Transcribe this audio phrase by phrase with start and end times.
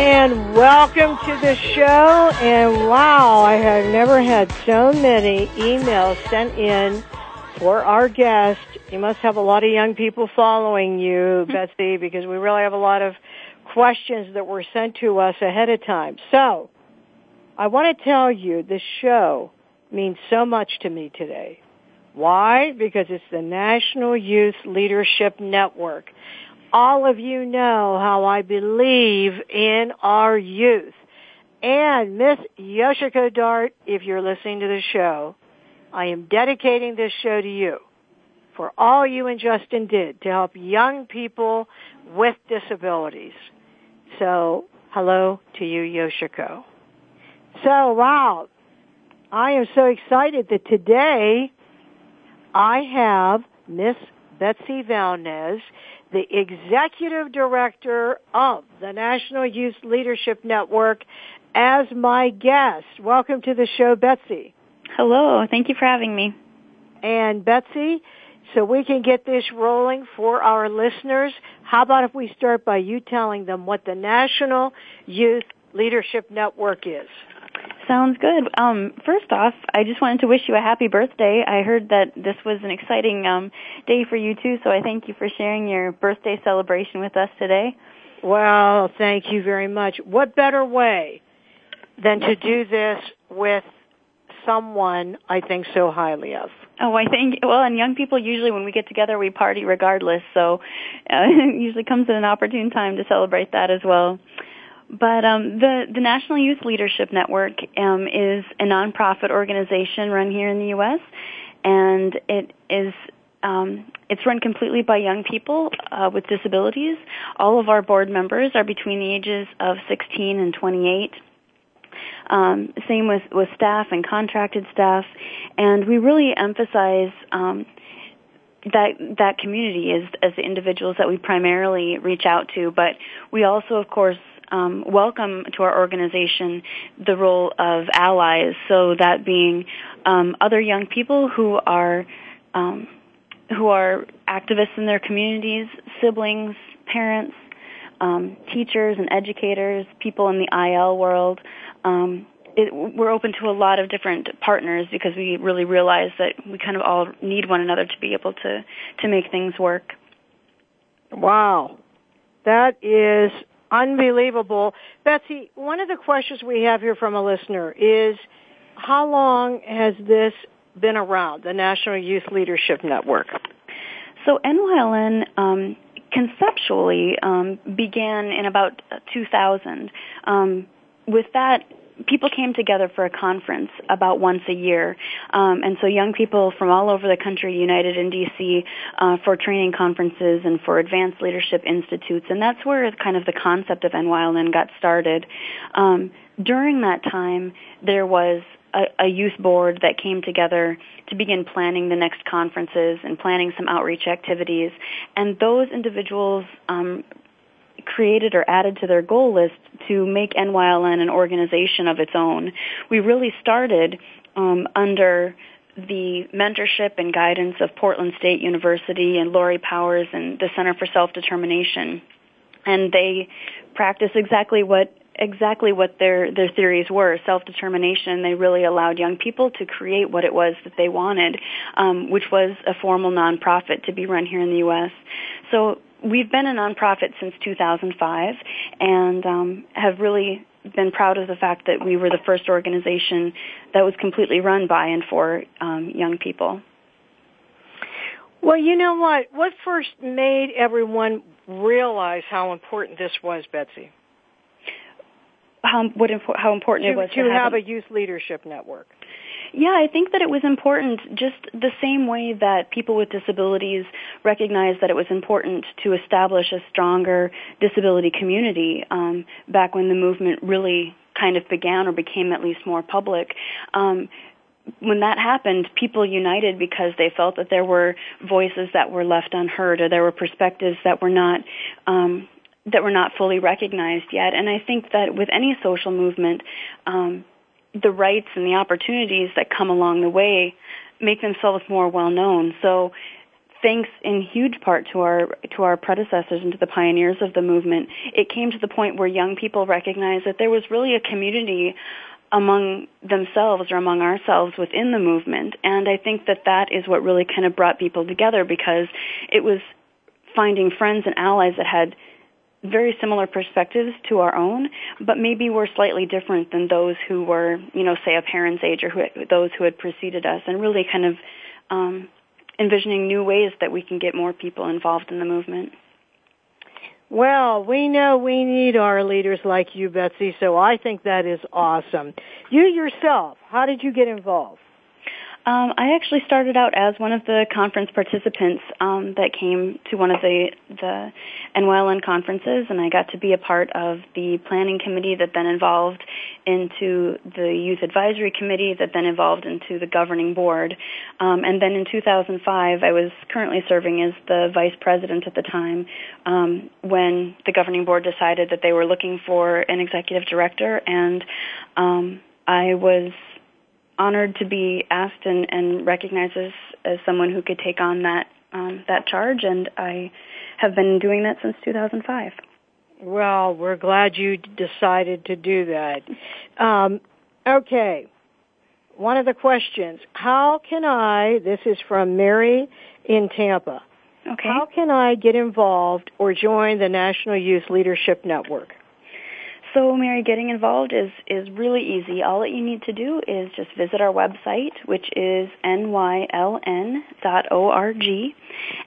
[0.00, 2.30] And welcome to the show.
[2.40, 7.04] And wow, I have never had so many emails sent in
[7.58, 8.60] for our guest.
[8.90, 12.72] You must have a lot of young people following you, Betsy, because we really have
[12.72, 13.12] a lot of
[13.74, 16.16] questions that were sent to us ahead of time.
[16.30, 16.70] So,
[17.58, 19.50] I want to tell you this show
[19.92, 21.60] means so much to me today.
[22.14, 22.72] Why?
[22.72, 26.10] Because it's the National Youth Leadership Network.
[26.72, 30.94] All of you know how I believe in our youth.
[31.62, 35.34] And Miss Yoshiko Dart, if you're listening to the show,
[35.92, 37.78] I am dedicating this show to you
[38.56, 41.68] for all you and Justin did to help young people
[42.14, 43.32] with disabilities.
[44.18, 46.64] So, hello to you, Yoshiko.
[47.64, 48.48] So, wow,
[49.32, 51.52] I am so excited that today
[52.54, 53.96] I have Miss
[54.38, 55.60] Betsy Valnes,
[56.12, 61.04] the Executive Director of the National Youth Leadership Network,
[61.54, 62.86] as my guest.
[63.00, 64.54] Welcome to the show, Betsy.
[64.96, 65.46] Hello.
[65.48, 66.34] Thank you for having me.
[67.02, 68.02] And Betsy,
[68.54, 71.32] so we can get this rolling for our listeners,
[71.62, 74.72] how about if we start by you telling them what the National
[75.06, 77.08] Youth Leadership Network is?
[77.86, 78.48] Sounds good.
[78.56, 81.44] Um, first off, I just wanted to wish you a happy birthday.
[81.44, 83.50] I heard that this was an exciting um,
[83.86, 87.28] day for you too, so I thank you for sharing your birthday celebration with us
[87.38, 87.76] today.
[88.22, 89.98] Well, thank you very much.
[90.04, 91.22] What better way
[92.02, 93.64] than to do this with
[94.46, 96.50] someone I think so highly of?
[96.80, 100.22] Oh, I think well, and young people usually when we get together we party regardless,
[100.32, 100.60] so
[101.10, 104.18] uh, it usually comes at an opportune time to celebrate that as well.
[104.90, 110.48] But um, the the National Youth Leadership Network um, is a nonprofit organization run here
[110.48, 111.00] in the U.S.
[111.64, 112.92] and it is
[113.42, 116.96] um, it's run completely by young people uh, with disabilities.
[117.36, 121.12] All of our board members are between the ages of 16 and 28.
[122.28, 125.04] Um, same with, with staff and contracted staff,
[125.58, 127.66] and we really emphasize um,
[128.72, 132.70] that that community is as the individuals that we primarily reach out to.
[132.70, 132.96] But
[133.32, 134.18] we also, of course,
[134.50, 136.62] um, welcome to our organization
[137.04, 138.54] the role of allies.
[138.68, 139.64] So that being
[140.04, 142.06] um, other young people who are
[142.54, 142.88] um,
[143.50, 145.66] who are activists in their communities,
[146.00, 146.54] siblings,
[146.86, 147.34] parents,
[148.00, 151.40] um, teachers and educators, people in the IL world.
[151.84, 156.34] Um, it, we're open to a lot of different partners because we really realize that
[156.46, 158.64] we kind of all need one another to be able to
[159.00, 159.92] to make things work.
[161.12, 161.78] Wow,
[162.44, 163.30] that is
[163.70, 164.74] unbelievable.
[165.04, 168.16] Betsy, one of the questions we have here from a listener is
[168.76, 170.32] how long has this
[170.78, 173.26] been around, the National Youth Leadership Network?
[174.26, 175.76] So NYLN um,
[176.12, 178.82] conceptually um, began in about
[179.12, 179.90] 2000.
[180.24, 180.66] Um,
[181.06, 181.64] with that,
[182.06, 184.96] people came together for a conference about once a year.
[185.32, 188.64] Um, and so young people from all over the country united in DC
[188.98, 192.26] uh, for training conferences and for advanced leadership institutes.
[192.30, 195.26] And that's where kind of the concept of NYLN got started.
[195.74, 196.10] Um,
[196.42, 197.52] during that time,
[197.84, 198.42] there was
[198.74, 200.78] a, a, youth board that came together
[201.08, 204.70] to begin planning the next conferences and planning some outreach activities.
[205.16, 207.04] And those individuals um,
[207.94, 209.54] created or added to their goal list
[209.88, 212.52] to make NYLN an organization of its own.
[212.90, 213.98] We really started
[214.36, 215.34] um, under
[215.76, 220.86] the mentorship and guidance of Portland State University and Laurie Powers and the Center for
[220.86, 222.02] Self-Determination.
[222.66, 223.28] And they
[223.74, 229.50] practice exactly what exactly what their their theories were self-determination they really allowed young people
[229.50, 231.38] to create what it was that they wanted
[231.76, 234.90] um, which was a formal nonprofit to be run here in the US
[235.50, 238.34] so we've been a nonprofit since 2005
[238.80, 243.32] and um, have really been proud of the fact that we were the first organization
[243.72, 246.60] that was completely run by and for um, young people.
[248.42, 249.26] Well, you know what?
[249.32, 253.90] What first made everyone realize how important this was, Betsy?
[255.62, 258.86] How what how important to, it was to, to have a, a youth leadership network.
[259.52, 263.84] Yeah, I think that it was important just the same way that people with disabilities
[264.24, 267.30] recognized that it was important to establish a stronger
[267.60, 272.60] disability community um, back when the movement really kind of began or became at least
[272.64, 273.34] more public.
[273.74, 274.08] Um,
[274.78, 277.96] when that happened, people united because they felt that there were
[278.28, 281.40] voices that were left unheard or there were perspectives that were not
[281.86, 282.28] um,
[282.66, 284.34] that were not fully recognized yet.
[284.34, 286.42] And I think that with any social movement,
[286.86, 287.24] um,
[287.74, 290.54] the rights and the opportunities that come along the way
[291.00, 292.54] make themselves more well known.
[292.62, 292.92] So
[293.62, 297.42] thanks in huge part to our to our predecessors and to the pioneers of the
[297.42, 301.00] movement, it came to the point where young people recognized that there was really a
[301.00, 301.74] community
[302.32, 305.56] among themselves or among ourselves within the movement.
[305.64, 308.86] And I think that that is what really kind of brought people together because
[309.32, 309.58] it was
[310.34, 311.96] finding friends and allies that had
[312.62, 314.68] very similar perspectives to our own,
[315.00, 318.84] but maybe we're slightly different than those who were, you know, say a parent's age
[318.84, 321.14] or who, those who had preceded us, and really kind of
[321.70, 322.08] um,
[322.58, 325.72] envisioning new ways that we can get more people involved in the movement.
[327.08, 331.40] Well, we know we need our leaders like you, Betsy, so I think that is
[331.52, 332.14] awesome.
[332.50, 334.60] You yourself, how did you get involved?
[335.46, 339.96] Um, I actually started out as one of the conference participants um, that came to
[339.96, 341.12] one of the the
[341.56, 345.46] NYLN conferences, and I got to be a part of the planning committee that then
[345.46, 346.04] evolved
[346.46, 350.76] into the youth advisory committee that then evolved into the governing board.
[351.20, 355.42] Um, and then in 2005, I was currently serving as the vice president at the
[355.42, 355.86] time
[356.26, 361.24] um, when the governing board decided that they were looking for an executive director, and
[361.78, 363.12] um, I was
[364.00, 366.52] honored to be asked and, and recognized as,
[366.86, 370.10] as someone who could take on that um, that charge, and I
[370.56, 372.32] have been doing that since 2005.
[373.00, 376.02] Well, we're glad you decided to do that.
[376.58, 377.00] Um,
[377.46, 378.06] okay.
[378.96, 382.68] One of the questions, how can I, this is from Mary
[383.04, 383.82] in Tampa,
[384.30, 384.48] okay.
[384.48, 388.74] how can I get involved or join the National Youth Leadership Network?
[389.74, 392.22] So, Mary, getting involved is, is really easy.
[392.22, 397.04] All that you need to do is just visit our website, which is nyln.org,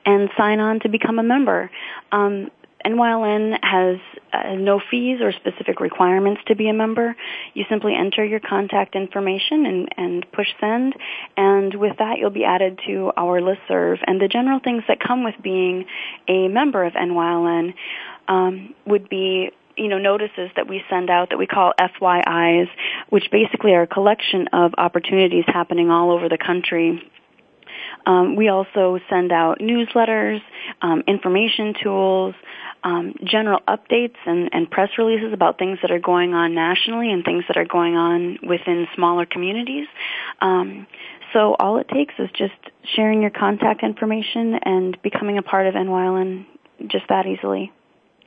[0.05, 1.71] and sign on to become a member.
[2.11, 2.51] Um,
[2.85, 3.97] NYLN has
[4.33, 7.15] uh, no fees or specific requirements to be a member.
[7.53, 10.95] You simply enter your contact information and, and push send,
[11.37, 13.99] and with that you'll be added to our listserv.
[14.05, 15.85] And the general things that come with being
[16.27, 17.73] a member of NYLN
[18.27, 22.67] um, would be you know, notices that we send out that we call FYIs,
[23.09, 27.01] which basically are a collection of opportunities happening all over the country.
[28.05, 30.41] Um, we also send out newsletters,
[30.81, 32.35] um, information tools,
[32.83, 37.23] um, general updates and, and, press releases about things that are going on nationally and
[37.23, 39.87] things that are going on within smaller communities.
[40.41, 40.85] Um,
[41.31, 42.53] so all it takes is just
[42.95, 46.45] sharing your contact information and becoming a part of NYLN
[46.87, 47.71] just that easily.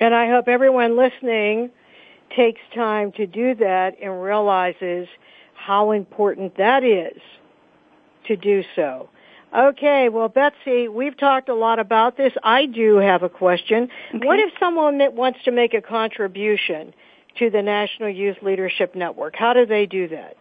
[0.00, 1.70] And I hope everyone listening
[2.34, 5.08] takes time to do that and realizes
[5.54, 7.20] how important that is
[8.26, 9.08] to do so.
[9.56, 12.32] Okay, well, Betsy, we've talked a lot about this.
[12.42, 13.88] I do have a question.
[14.14, 14.26] Okay.
[14.26, 16.92] What if someone wants to make a contribution
[17.38, 19.34] to the National Youth Leadership Network?
[19.36, 20.36] How do they do that?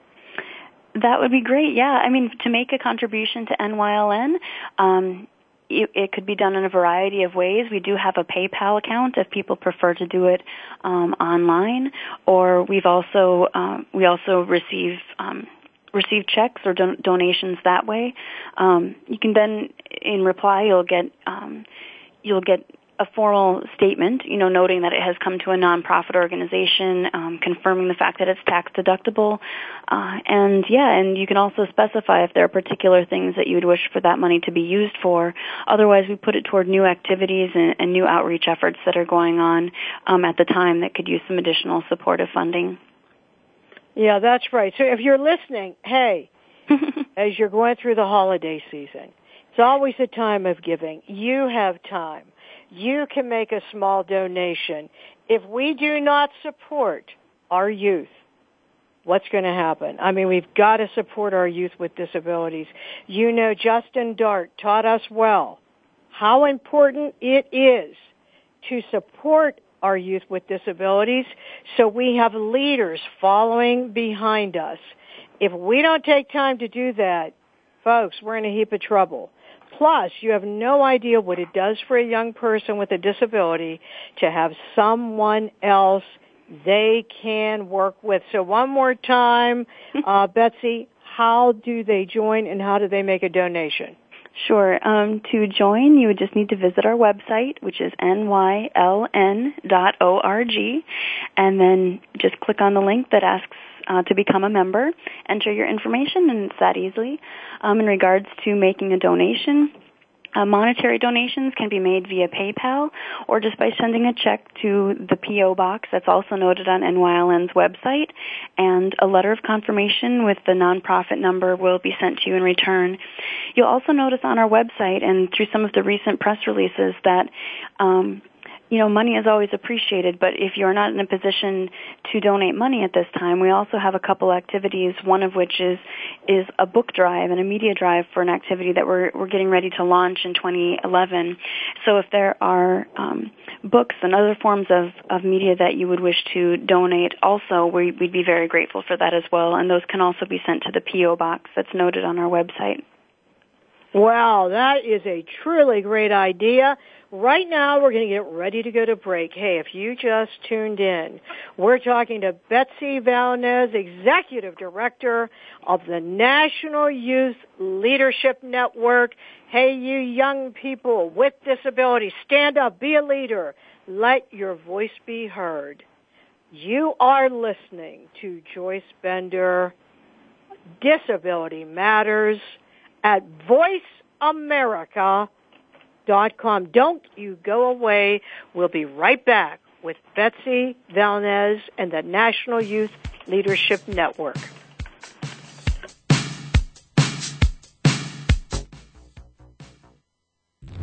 [0.95, 1.75] That would be great.
[1.75, 4.35] Yeah, I mean, to make a contribution to NYLN,
[4.79, 5.27] um,
[5.69, 7.65] it, it, could be done in a variety of ways.
[7.71, 10.41] We do have a PayPal account if people prefer to do it
[10.83, 11.91] um, online,
[12.25, 15.47] or we've also um, we also receive um,
[15.93, 18.13] receive checks or don- donations that way.
[18.57, 19.69] Um, you can then,
[20.01, 21.65] in reply, you'll get um,
[22.21, 26.15] you'll get a formal statement, you know, noting that it has come to a nonprofit
[26.15, 29.39] organization, um, confirming the fact that it's tax deductible,
[29.87, 33.55] uh, and yeah, and you can also specify if there are particular things that you
[33.55, 35.33] would wish for that money to be used for.
[35.67, 39.39] Otherwise, we put it toward new activities and, and new outreach efforts that are going
[39.39, 39.71] on
[40.07, 42.77] um, at the time that could use some additional supportive funding.
[43.95, 44.73] Yeah, that's right.
[44.77, 46.29] So if you're listening, hey,
[47.17, 49.11] as you're going through the holiday season,
[49.51, 51.01] it's always a time of giving.
[51.07, 52.23] You have time
[52.69, 54.89] you can make a small donation.
[55.27, 57.11] If we do not support
[57.49, 58.07] our youth,
[59.03, 59.97] what's going to happen?
[59.99, 62.67] I mean, we've got to support our youth with disabilities.
[63.07, 65.59] You know, Justin Dart taught us well
[66.09, 67.95] how important it is
[68.69, 71.25] to support our youth with disabilities
[71.77, 74.79] so we have leaders following behind us.
[75.39, 77.33] If we don't take time to do that,
[77.83, 79.29] folks, we're in a heap of trouble.
[79.77, 83.81] Plus, you have no idea what it does for a young person with a disability
[84.19, 86.03] to have someone else
[86.65, 88.21] they can work with.
[88.31, 89.65] So one more time,
[90.05, 93.95] uh, Betsy, how do they join and how do they make a donation?
[94.47, 94.85] Sure.
[94.85, 98.73] Um, to join, you would just need to visit our website, which is nyln.org,
[101.37, 103.55] and then just click on the link that asks
[103.87, 104.91] uh, to become a member.
[105.27, 107.19] Enter your information, and it's that easily.
[107.61, 109.71] Um, in regards to making a donation,
[110.35, 112.89] uh, monetary donations can be made via PayPal
[113.27, 115.55] or just by sending a check to the P.O.
[115.55, 118.09] box that's also noted on NYLN's website
[118.57, 122.43] and a letter of confirmation with the nonprofit number will be sent to you in
[122.43, 122.97] return.
[123.55, 127.29] You'll also notice on our website and through some of the recent press releases that
[127.79, 128.21] um,
[128.69, 131.69] you know, money is always appreciated, but if you're not in a position
[132.11, 135.59] to donate money at this time, we also have a couple activities, one of which
[135.59, 135.77] is
[136.27, 139.49] is a book drive and a media drive for an activity that we're we're getting
[139.49, 141.37] ready to launch in 2011.
[141.85, 143.31] So if there are um,
[143.63, 147.91] books and other forms of, of media that you would wish to donate, also we,
[147.91, 150.71] we'd be very grateful for that as well, and those can also be sent to
[150.71, 152.83] the PO box that's noted on our website.
[153.95, 156.77] Wow, that is a truly great idea.
[157.17, 159.31] Right now, we're going to get ready to go to break.
[159.33, 161.21] Hey, if you just tuned in,
[161.55, 165.29] we're talking to Betsy Valnes, Executive Director
[165.65, 169.15] of the National Youth Leadership Network.
[169.47, 173.55] Hey, you young people with disabilities, stand up, be a leader.
[173.87, 175.83] Let your voice be heard.
[176.51, 179.73] You are listening to Joyce Bender,
[180.81, 182.39] Disability Matters
[183.05, 183.23] at
[186.05, 186.65] VoiceAmerica.com.
[186.65, 188.21] Don't you go away.
[188.53, 192.91] We'll be right back with Betsy Valnes and the National Youth
[193.27, 194.37] Leadership Network.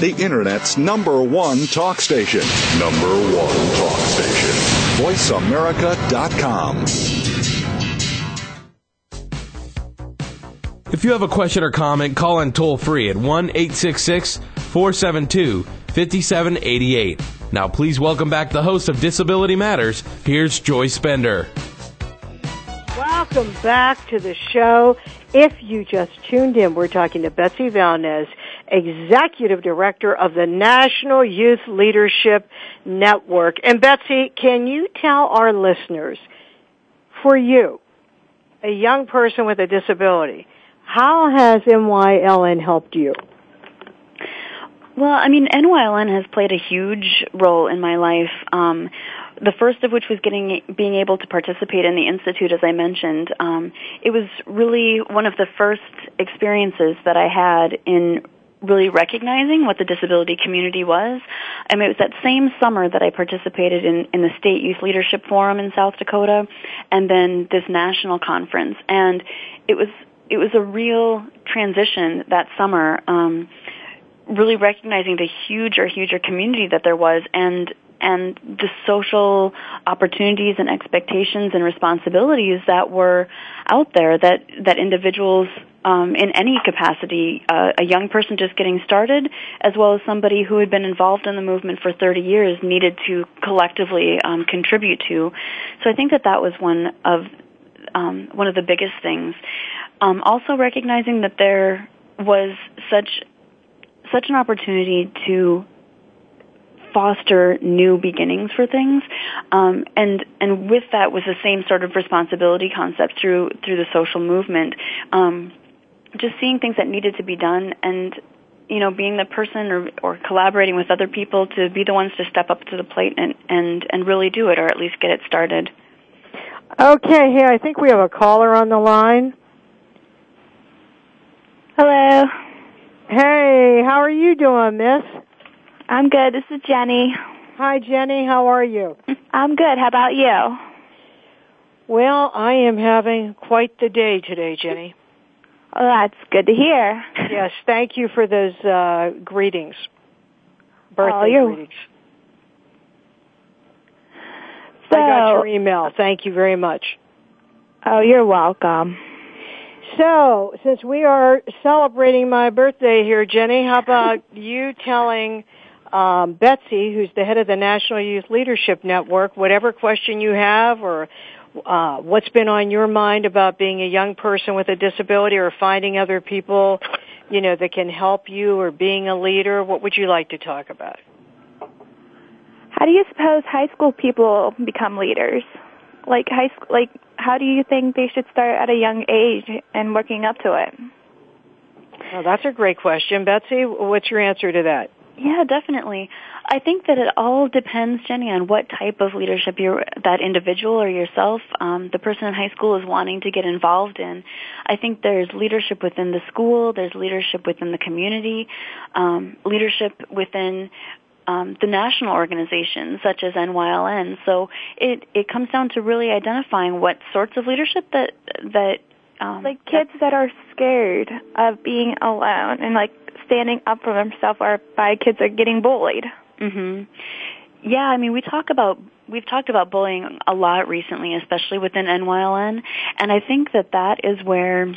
[0.00, 2.40] the Internet's number one talk station.
[2.78, 4.50] Number one talk station.
[5.04, 6.84] VoiceAmerica.com.
[10.92, 15.62] If you have a question or comment, call in toll free at 1 866 472
[15.62, 17.20] 5788.
[17.52, 20.02] Now, please welcome back the host of Disability Matters.
[20.24, 21.46] Here's Joyce Bender.
[22.96, 24.96] Welcome back to the show.
[25.32, 28.26] If you just tuned in, we're talking to Betsy Valnes,
[28.70, 32.48] Executive Director of the National Youth Leadership
[32.84, 33.56] Network.
[33.64, 36.18] And Betsy, can you tell our listeners,
[37.22, 37.80] for you,
[38.62, 40.46] a young person with a disability,
[40.84, 43.14] how has NYLN helped you?
[44.96, 48.30] Well, I mean, NYLN has played a huge role in my life.
[48.52, 48.90] Um,
[49.40, 52.72] the first of which was getting being able to participate in the institute, as I
[52.72, 53.32] mentioned.
[53.40, 53.72] Um,
[54.02, 55.80] it was really one of the first
[56.18, 58.22] experiences that I had in
[58.62, 61.20] really recognizing what the disability community was.
[61.70, 64.82] I mean, it was that same summer that I participated in, in the State Youth
[64.82, 66.46] Leadership Forum in South Dakota
[66.90, 68.76] and then this national conference.
[68.88, 69.22] And
[69.66, 69.88] it was,
[70.28, 73.48] it was a real transition that summer, um,
[74.28, 79.52] really recognizing the huger, huger community that there was and and the social
[79.86, 83.28] opportunities and expectations and responsibilities that were
[83.66, 85.48] out there that that individuals
[85.84, 90.42] um, in any capacity, uh, a young person just getting started, as well as somebody
[90.42, 95.02] who had been involved in the movement for 30 years, needed to collectively um, contribute
[95.08, 95.32] to.
[95.82, 97.24] So I think that that was one of
[97.94, 99.34] um, one of the biggest things.
[100.00, 102.56] Um, also recognizing that there was
[102.90, 103.08] such
[104.12, 105.64] such an opportunity to
[106.92, 109.02] foster new beginnings for things,
[109.52, 113.86] um, and and with that was the same sort of responsibility concept through through the
[113.92, 114.74] social movement.
[115.12, 115.52] Um,
[116.18, 118.14] just seeing things that needed to be done and
[118.68, 122.12] you know being the person or or collaborating with other people to be the ones
[122.16, 124.98] to step up to the plate and and and really do it or at least
[125.00, 125.70] get it started.
[126.78, 129.34] Okay, hey, I think we have a caller on the line.
[131.76, 132.26] Hello.
[133.08, 135.02] Hey, how are you doing, miss?
[135.88, 136.32] I'm good.
[136.32, 137.12] This is Jenny.
[137.56, 138.24] Hi, Jenny.
[138.24, 138.96] How are you?
[139.32, 139.78] I'm good.
[139.78, 140.58] How about you?
[141.88, 144.94] Well, I am having quite the day today, Jenny.
[145.72, 147.04] Oh, that's good to hear.
[147.30, 149.76] Yes, thank you for those uh, greetings.
[150.96, 151.46] Birthday oh, you're...
[151.46, 151.74] greetings.
[154.90, 155.90] So, I got your email.
[155.96, 156.84] Thank you very much.
[157.86, 158.98] Oh, you're welcome.
[159.96, 165.44] So, since we are celebrating my birthday here, Jenny, how about you telling
[165.92, 170.82] um, Betsy, who's the head of the National Youth Leadership Network, whatever question you have
[170.82, 171.08] or
[171.66, 175.52] uh, what's been on your mind about being a young person with a disability or
[175.58, 176.80] finding other people,
[177.30, 180.38] you know, that can help you or being a leader, what would you like to
[180.38, 180.96] talk about?
[182.70, 185.42] How do you suppose high school people become leaders?
[186.06, 189.62] Like high school, like how do you think they should start at a young age
[189.74, 190.74] and working up to it?
[192.12, 193.64] Well, that's a great question, Betsy.
[193.66, 194.90] What's your answer to that?
[195.22, 196.08] Yeah, definitely.
[196.46, 200.80] I think that it all depends, Jenny, on what type of leadership you're, that individual
[200.80, 204.24] or yourself, um, the person in high school is wanting to get involved in.
[204.64, 208.48] I think there's leadership within the school, there's leadership within the community,
[208.94, 210.70] um, leadership within
[211.26, 214.16] um, the national organizations such as NYLN.
[214.24, 218.12] So it it comes down to really identifying what sorts of leadership that
[218.54, 218.78] that
[219.20, 222.92] um, like kids that are scared of being alone and like
[223.26, 226.04] standing up for themselves or by kids are getting bullied.
[226.38, 226.86] Mhm.
[227.62, 231.86] Yeah, I mean we talk about we've talked about bullying a lot recently, especially within
[231.86, 232.62] NYLN,
[232.98, 234.74] and I think that that is where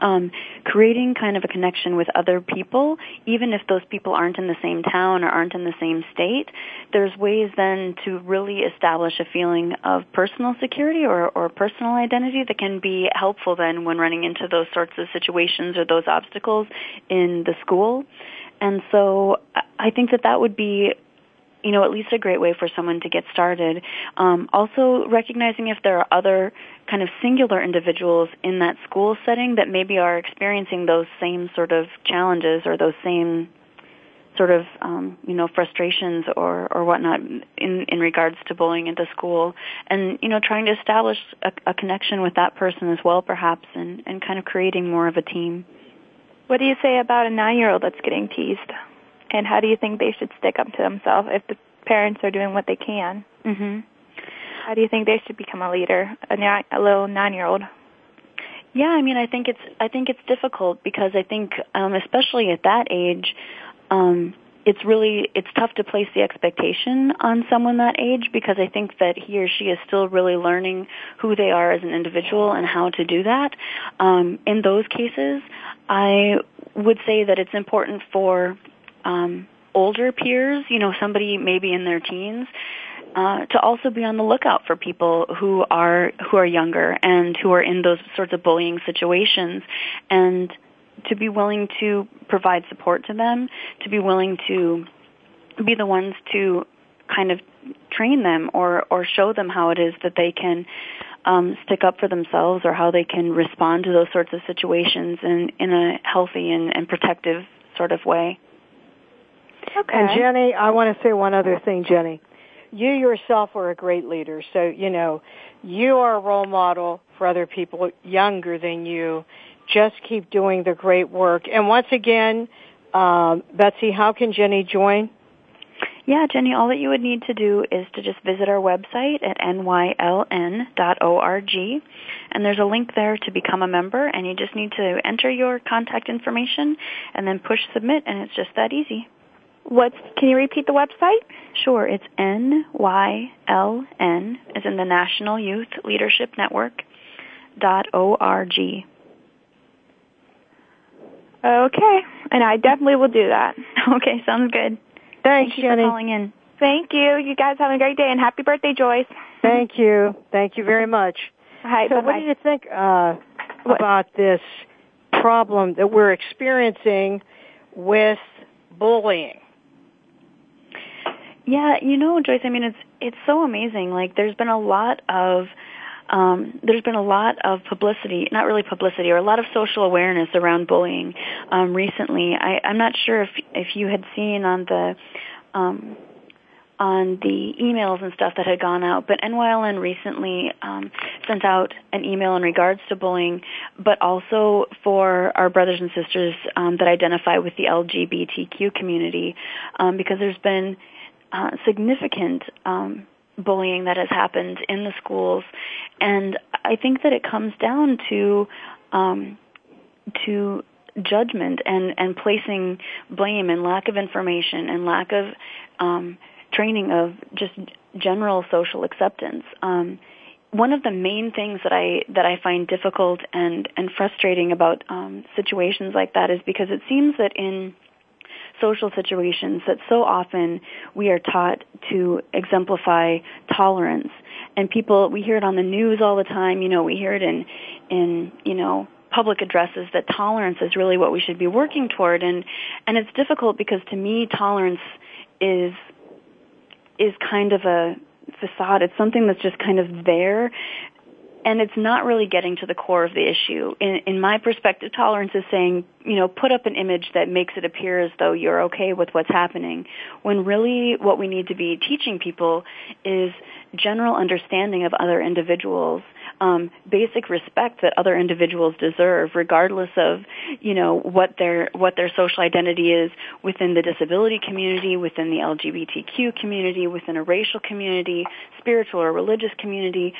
[0.00, 0.30] um,
[0.64, 4.56] creating kind of a connection with other people, even if those people aren't in the
[4.62, 6.48] same town or aren't in the same state,
[6.92, 12.44] there's ways then to really establish a feeling of personal security or, or personal identity
[12.46, 16.66] that can be helpful then when running into those sorts of situations or those obstacles
[17.08, 18.04] in the school.
[18.60, 19.38] And so
[19.78, 20.94] I think that that would be
[21.64, 23.82] you know, at least a great way for someone to get started.
[24.16, 26.52] Um, also, recognizing if there are other
[26.88, 31.72] kind of singular individuals in that school setting that maybe are experiencing those same sort
[31.72, 33.48] of challenges or those same
[34.36, 39.06] sort of um, you know frustrations or or whatnot in in regards to bullying the
[39.16, 39.54] school,
[39.86, 43.66] and you know trying to establish a, a connection with that person as well, perhaps,
[43.74, 45.64] and and kind of creating more of a team.
[46.46, 48.70] What do you say about a nine-year-old that's getting teased?
[49.34, 52.30] And how do you think they should stick up to themselves if the parents are
[52.30, 53.24] doing what they can?
[53.42, 53.80] hmm
[54.64, 57.62] How do you think they should become a leader, a, a little nine-year-old?
[58.72, 62.50] Yeah, I mean, I think it's I think it's difficult because I think, um, especially
[62.50, 63.34] at that age,
[63.90, 64.34] um,
[64.66, 68.98] it's really it's tough to place the expectation on someone that age because I think
[68.98, 72.66] that he or she is still really learning who they are as an individual and
[72.66, 73.54] how to do that.
[74.00, 75.42] Um, in those cases,
[75.88, 76.36] I
[76.74, 78.58] would say that it's important for
[79.04, 82.46] um, older peers, you know, somebody maybe in their teens,
[83.14, 87.36] uh, to also be on the lookout for people who are who are younger and
[87.36, 89.62] who are in those sorts of bullying situations,
[90.10, 90.52] and
[91.08, 93.48] to be willing to provide support to them,
[93.82, 94.84] to be willing to
[95.64, 96.66] be the ones to
[97.14, 97.40] kind of
[97.90, 100.66] train them or or show them how it is that they can
[101.24, 105.18] um, stick up for themselves or how they can respond to those sorts of situations
[105.22, 107.44] in in a healthy and, and protective
[107.76, 108.38] sort of way.
[109.76, 109.98] Okay.
[109.98, 112.20] And Jenny, I want to say one other thing, Jenny.
[112.72, 115.22] You yourself are a great leader, so you know
[115.62, 119.24] you are a role model for other people younger than you.
[119.72, 121.44] Just keep doing the great work.
[121.50, 122.48] And once again,
[122.94, 125.10] Um, Betsy, how can Jenny join?
[126.06, 129.20] Yeah, Jenny, all that you would need to do is to just visit our website
[129.26, 130.70] at nyln.org,
[132.30, 135.30] and there's a link there to become a member, and you just need to enter
[135.30, 136.76] your contact information
[137.14, 139.08] and then push submit, and it's just that easy.
[139.64, 141.20] What's, can you repeat the website?
[141.64, 143.30] Sure, it's NYLN,
[144.54, 146.82] as in the National Youth Leadership Network,
[147.58, 148.84] dot O-R-G.
[151.44, 152.00] Okay,
[152.30, 153.56] and I definitely will do that.
[153.86, 154.78] Okay, sounds good.
[155.22, 155.82] Thanks, Thank you Jenny.
[155.82, 156.32] for calling in.
[156.58, 157.16] Thank you.
[157.18, 159.04] You guys have a great day and happy birthday, Joyce.
[159.42, 160.14] Thank you.
[160.32, 161.18] Thank you very much.
[161.62, 162.06] Hi, So, bye-bye.
[162.06, 163.16] what do you think uh,
[163.64, 163.76] What?
[163.78, 164.40] about this
[165.12, 167.20] problem that we're experiencing
[167.76, 168.18] with
[168.78, 169.38] bullying?
[171.46, 173.90] Yeah, you know, Joyce, I mean it's it's so amazing.
[173.90, 175.46] Like there's been a lot of
[176.08, 179.84] um, there's been a lot of publicity, not really publicity, or a lot of social
[179.84, 181.14] awareness around bullying
[181.50, 182.34] um, recently.
[182.38, 184.96] I, I'm not sure if if you had seen on the
[185.54, 185.96] um,
[186.78, 190.90] on the emails and stuff that had gone out, but NYLN recently um,
[191.26, 193.42] sent out an email in regards to bullying,
[193.78, 199.36] but also for our brothers and sisters um, that identify with the LGBTQ community,
[199.78, 200.76] um, because there's been
[201.34, 205.42] uh, significant um, bullying that has happened in the schools,
[206.00, 208.46] and I think that it comes down to
[208.92, 209.36] um,
[210.24, 210.62] to
[211.02, 212.78] judgment and and placing
[213.10, 215.26] blame and lack of information and lack of
[215.80, 216.18] um,
[216.52, 217.54] training of just
[217.96, 219.42] general social acceptance.
[219.60, 219.98] Um,
[220.52, 224.84] one of the main things that I that I find difficult and and frustrating about
[224.88, 227.74] um, situations like that is because it seems that in
[228.60, 230.60] social situations that so often
[230.94, 233.18] we are taught to exemplify
[233.54, 234.10] tolerance.
[234.56, 237.14] And people we hear it on the news all the time you know we hear
[237.14, 237.44] it in
[237.90, 242.22] in you know public addresses that tolerance is really what we should be working toward.
[242.22, 242.44] And
[242.86, 244.80] and it's difficult because to me tolerance
[245.40, 245.72] is
[246.98, 247.96] is kind of a
[248.40, 248.82] facade.
[248.82, 250.50] It's something that's just kind of there
[251.44, 253.74] and it's not really getting to the core of the issue.
[253.78, 257.52] In, in my perspective, tolerance is saying, you know, put up an image that makes
[257.56, 259.84] it appear as though you're okay with what's happening,
[260.22, 262.64] when really what we need to be teaching people
[263.04, 263.32] is
[263.76, 266.02] general understanding of other individuals,
[266.40, 270.20] um, basic respect that other individuals deserve, regardless of,
[270.60, 273.10] you know, what their what their social identity is
[273.42, 278.24] within the disability community, within the LGBTQ community, within a racial community,
[278.58, 280.14] spiritual or religious community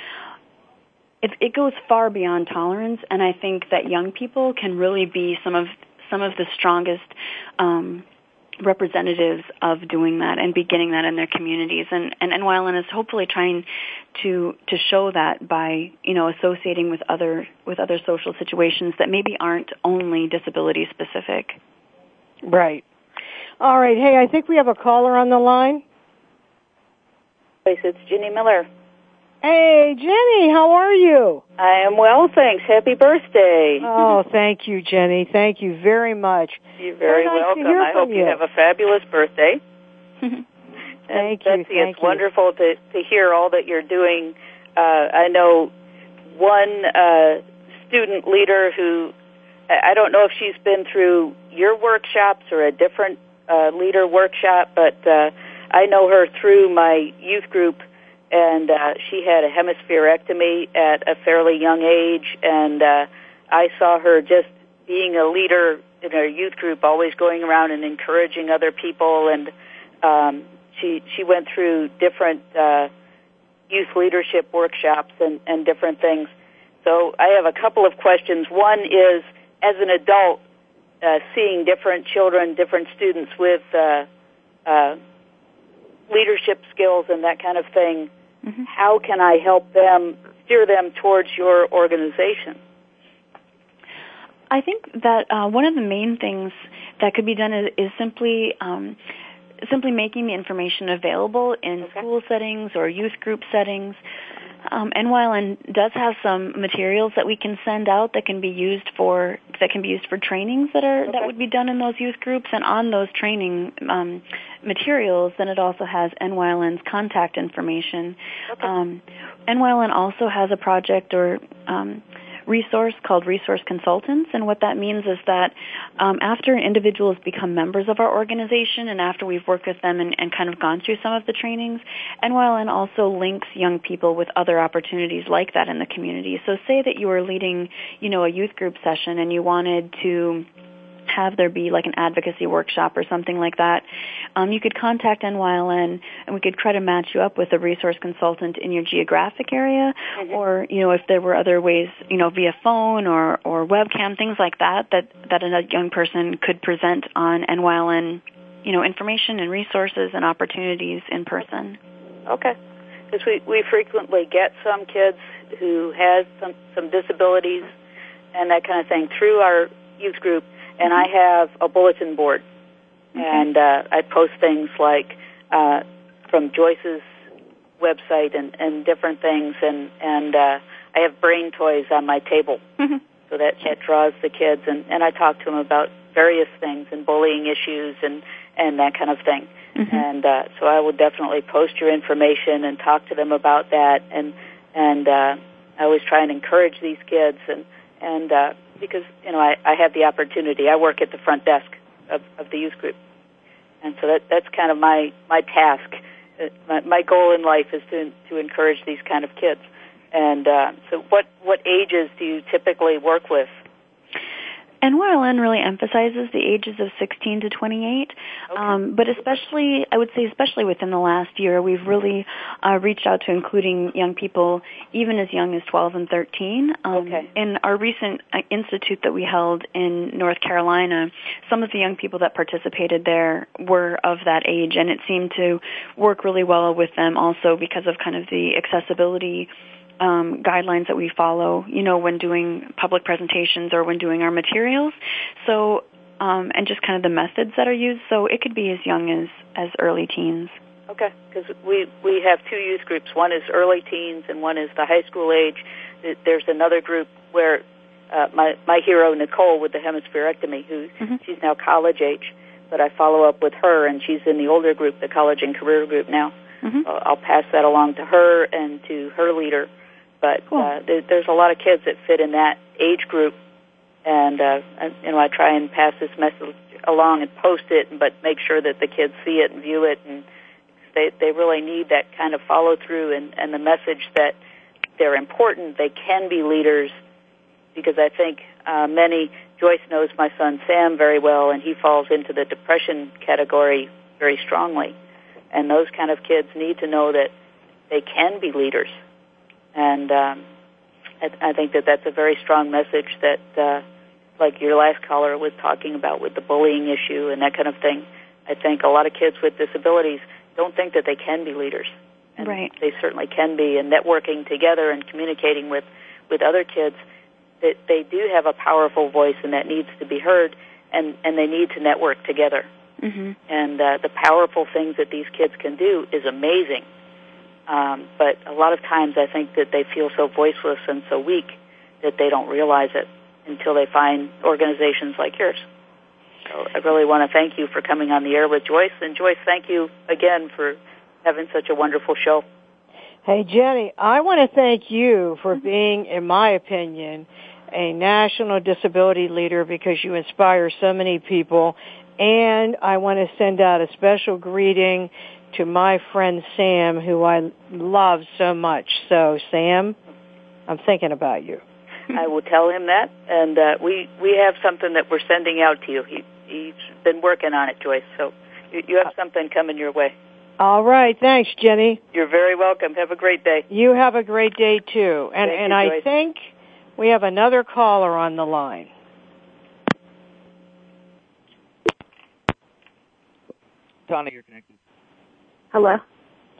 [1.24, 5.38] it, it goes far beyond tolerance, and I think that young people can really be
[5.42, 5.68] some of
[6.10, 7.02] some of the strongest
[7.58, 8.04] um,
[8.62, 11.86] representatives of doing that and beginning that in their communities.
[11.90, 13.64] And, and NYLN is hopefully trying
[14.22, 19.08] to to show that by you know associating with other with other social situations that
[19.08, 21.52] maybe aren't only disability specific.
[22.42, 22.84] Right.
[23.60, 23.96] All right.
[23.96, 25.84] Hey, I think we have a caller on the line.
[27.64, 28.68] It's Ginny Miller.
[29.44, 31.42] Hey, Jenny, how are you?
[31.58, 32.64] I am well, thanks.
[32.66, 33.78] Happy birthday.
[33.84, 35.28] Oh, thank you, Jenny.
[35.30, 36.52] Thank you very much.
[36.80, 37.66] You're very nice welcome.
[37.66, 38.24] I hope you you.
[38.24, 39.60] have a fabulous birthday.
[40.22, 42.02] Thank you, Betsy, it's you.
[42.02, 44.34] wonderful to, to hear all that you're doing.
[44.78, 45.70] Uh, I know
[46.38, 47.42] one uh,
[47.86, 49.12] student leader who,
[49.68, 53.18] I I don't know if she's been through your workshops or a different
[53.50, 55.32] uh, leader workshop, but uh,
[55.70, 57.82] I know her through my youth group
[58.30, 63.06] and uh, she had a hemispherectomy at a fairly young age, and uh,
[63.50, 64.48] I saw her just
[64.86, 69.50] being a leader in her youth group, always going around and encouraging other people, and
[70.02, 70.44] um,
[70.80, 72.88] she she went through different uh,
[73.70, 76.28] youth leadership workshops and, and different things.
[76.84, 78.46] So I have a couple of questions.
[78.50, 79.24] One is,
[79.62, 80.40] as an adult,
[81.02, 84.04] uh, seeing different children, different students with uh,
[84.66, 84.96] uh,
[86.14, 88.08] leadership skills and that kind of thing,
[88.46, 88.66] Mhm.
[88.66, 92.56] how can I help them steer them towards your organization?
[94.50, 96.52] I think that uh, one of the main things
[97.00, 98.96] that could be done is, is simply um,
[99.70, 103.94] simply making the information available in school settings or youth group settings.
[104.70, 108.90] Um, NYLN does have some materials that we can send out that can be used
[108.96, 111.94] for that can be used for trainings that are that would be done in those
[111.98, 112.46] youth groups.
[112.52, 114.22] And on those training um,
[114.64, 118.16] materials, then it also has NYLN's contact information.
[118.62, 119.02] Um,
[119.46, 122.02] NYLN also has a project or um,
[122.46, 125.52] resource called Resource Consultants, and what that means is that
[125.98, 130.14] um, after individuals become members of our organization and after we've worked with them and,
[130.18, 131.80] and kind of gone through some of the trainings,
[132.22, 136.40] NYLN also links young people with other opportunities like that in the community.
[136.46, 137.68] So say that you were leading,
[138.00, 140.44] you know, a youth group session and you wanted to
[141.14, 143.82] have there be like an advocacy workshop or something like that,
[144.36, 147.58] um, you could contact NYLN and we could try to match you up with a
[147.58, 150.32] resource consultant in your geographic area, mm-hmm.
[150.32, 154.16] or you know if there were other ways, you know via phone or or webcam,
[154.16, 158.22] things like that that that a young person could present on NYLN,
[158.64, 161.78] you know information and resources and opportunities in person.
[162.28, 162.54] Okay,
[163.04, 165.18] because we we frequently get some kids
[165.58, 167.64] who has some some disabilities
[168.34, 170.44] and that kind of thing through our youth group,
[170.78, 172.42] and I have a bulletin board,
[173.14, 173.24] okay.
[173.24, 175.16] and uh, I post things like
[175.50, 175.82] uh,
[176.30, 177.02] from Joyce's
[177.80, 180.58] website and, and different things, and and uh,
[180.94, 182.96] I have brain toys on my table, mm-hmm.
[183.30, 186.86] so that that draws the kids, and and I talk to them about various things
[186.92, 188.22] and bullying issues and
[188.56, 189.48] and that kind of thing.
[189.74, 189.94] Mm-hmm.
[189.94, 194.02] And uh, so I will definitely post your information and talk to them about that.
[194.10, 194.32] And
[194.74, 195.36] and uh,
[195.78, 197.64] I always try and encourage these kids and
[198.00, 198.54] and uh,
[198.86, 200.68] because you know I, I have the opportunity.
[200.68, 201.66] I work at the front desk
[202.10, 202.96] of, of the youth group,
[203.82, 205.94] and so that that's kind of my my task.
[206.40, 209.60] Uh, my, my goal in life is to to encourage these kind of kids.
[210.12, 213.48] And uh, so, what what ages do you typically work with?
[214.84, 218.12] NYLN really emphasizes the ages of 16 to 28,
[218.50, 218.60] okay.
[218.60, 222.26] um, but especially, I would say, especially within the last year, we've really
[222.62, 224.60] uh, reached out to including young people
[224.92, 226.74] even as young as 12 and 13.
[226.84, 227.30] Um, okay.
[227.34, 231.10] In our recent uh, institute that we held in North Carolina,
[231.48, 235.32] some of the young people that participated there were of that age, and it seemed
[235.36, 235.60] to
[235.96, 239.48] work really well with them also because of kind of the accessibility
[240.00, 244.30] um, guidelines that we follow, you know, when doing public presentations or when doing our
[244.30, 244.92] materials.
[245.46, 245.84] So,
[246.20, 248.00] um, and just kind of the methods that are used.
[248.08, 250.50] So it could be as young as as early teens.
[250.88, 253.14] Okay, because we we have two youth groups.
[253.14, 255.64] One is early teens, and one is the high school age.
[256.24, 257.62] There's another group where
[258.12, 261.16] uh, my my hero Nicole with the hemispherectomy, who mm-hmm.
[261.24, 262.34] she's now college age,
[262.68, 265.54] but I follow up with her, and she's in the older group, the college and
[265.56, 266.32] career group now.
[266.62, 266.86] Mm-hmm.
[266.86, 269.68] Uh, I'll pass that along to her and to her leader
[270.24, 270.58] but cool.
[270.58, 273.34] uh, there, there's a lot of kids that fit in that age group,
[274.06, 274.60] and uh,
[275.02, 276.56] you know I try and pass this message
[276.88, 279.98] along and post it, but make sure that the kids see it and view it,
[280.08, 280.24] and
[280.94, 284.34] they they really need that kind of follow through and and the message that
[284.98, 286.90] they're important, they can be leaders,
[287.74, 292.06] because I think uh, many Joyce knows my son Sam very well, and he falls
[292.10, 294.96] into the depression category very strongly,
[295.52, 297.28] and those kind of kids need to know that
[297.90, 298.88] they can be leaders
[299.74, 300.44] and um,
[301.22, 303.82] I, I think that that's a very strong message that, uh,
[304.38, 307.76] like your last caller was talking about with the bullying issue and that kind of
[307.78, 308.04] thing.
[308.48, 310.20] I think a lot of kids with disabilities
[310.56, 311.86] don't think that they can be leaders.
[312.36, 312.72] And right.
[312.80, 315.84] They certainly can be, and networking together and communicating with
[316.30, 316.96] with other kids,
[317.60, 320.56] that they do have a powerful voice, and that needs to be heard,
[320.92, 322.64] and and they need to network together.
[323.00, 323.32] Mm-hmm.
[323.48, 326.84] And uh, the powerful things that these kids can do is amazing.
[327.66, 331.18] Um, but a lot of times I think that they feel so voiceless and so
[331.18, 331.46] weak
[332.02, 333.08] that they don't realize it
[333.46, 335.56] until they find organizations like yours.
[336.44, 338.92] So I really want to thank you for coming on the air with Joyce.
[339.00, 340.76] And Joyce, thank you again for
[341.24, 342.42] having such a wonderful show.
[343.24, 347.26] Hey, Jenny, I want to thank you for being, in my opinion,
[347.72, 351.76] a national disability leader because you inspire so many people.
[352.18, 355.08] And I want to send out a special greeting
[355.56, 358.86] to my friend Sam, who I love so much.
[359.08, 359.94] So, Sam,
[360.68, 361.60] I'm thinking about you.
[362.08, 365.80] I will tell him that, and uh, we we have something that we're sending out
[365.86, 366.02] to you.
[366.04, 368.02] He he's been working on it, Joyce.
[368.18, 368.32] So
[368.72, 370.14] you, you have something coming your way.
[370.58, 372.00] All right, thanks, Jenny.
[372.12, 372.94] You're very welcome.
[372.94, 373.64] Have a great day.
[373.70, 375.30] You have a great day too.
[375.34, 376.04] And Thank and you, I Joyce.
[376.04, 376.36] think
[376.96, 378.88] we have another caller on the line.
[384.08, 384.76] Tana, you're connected.
[385.74, 385.96] Hello.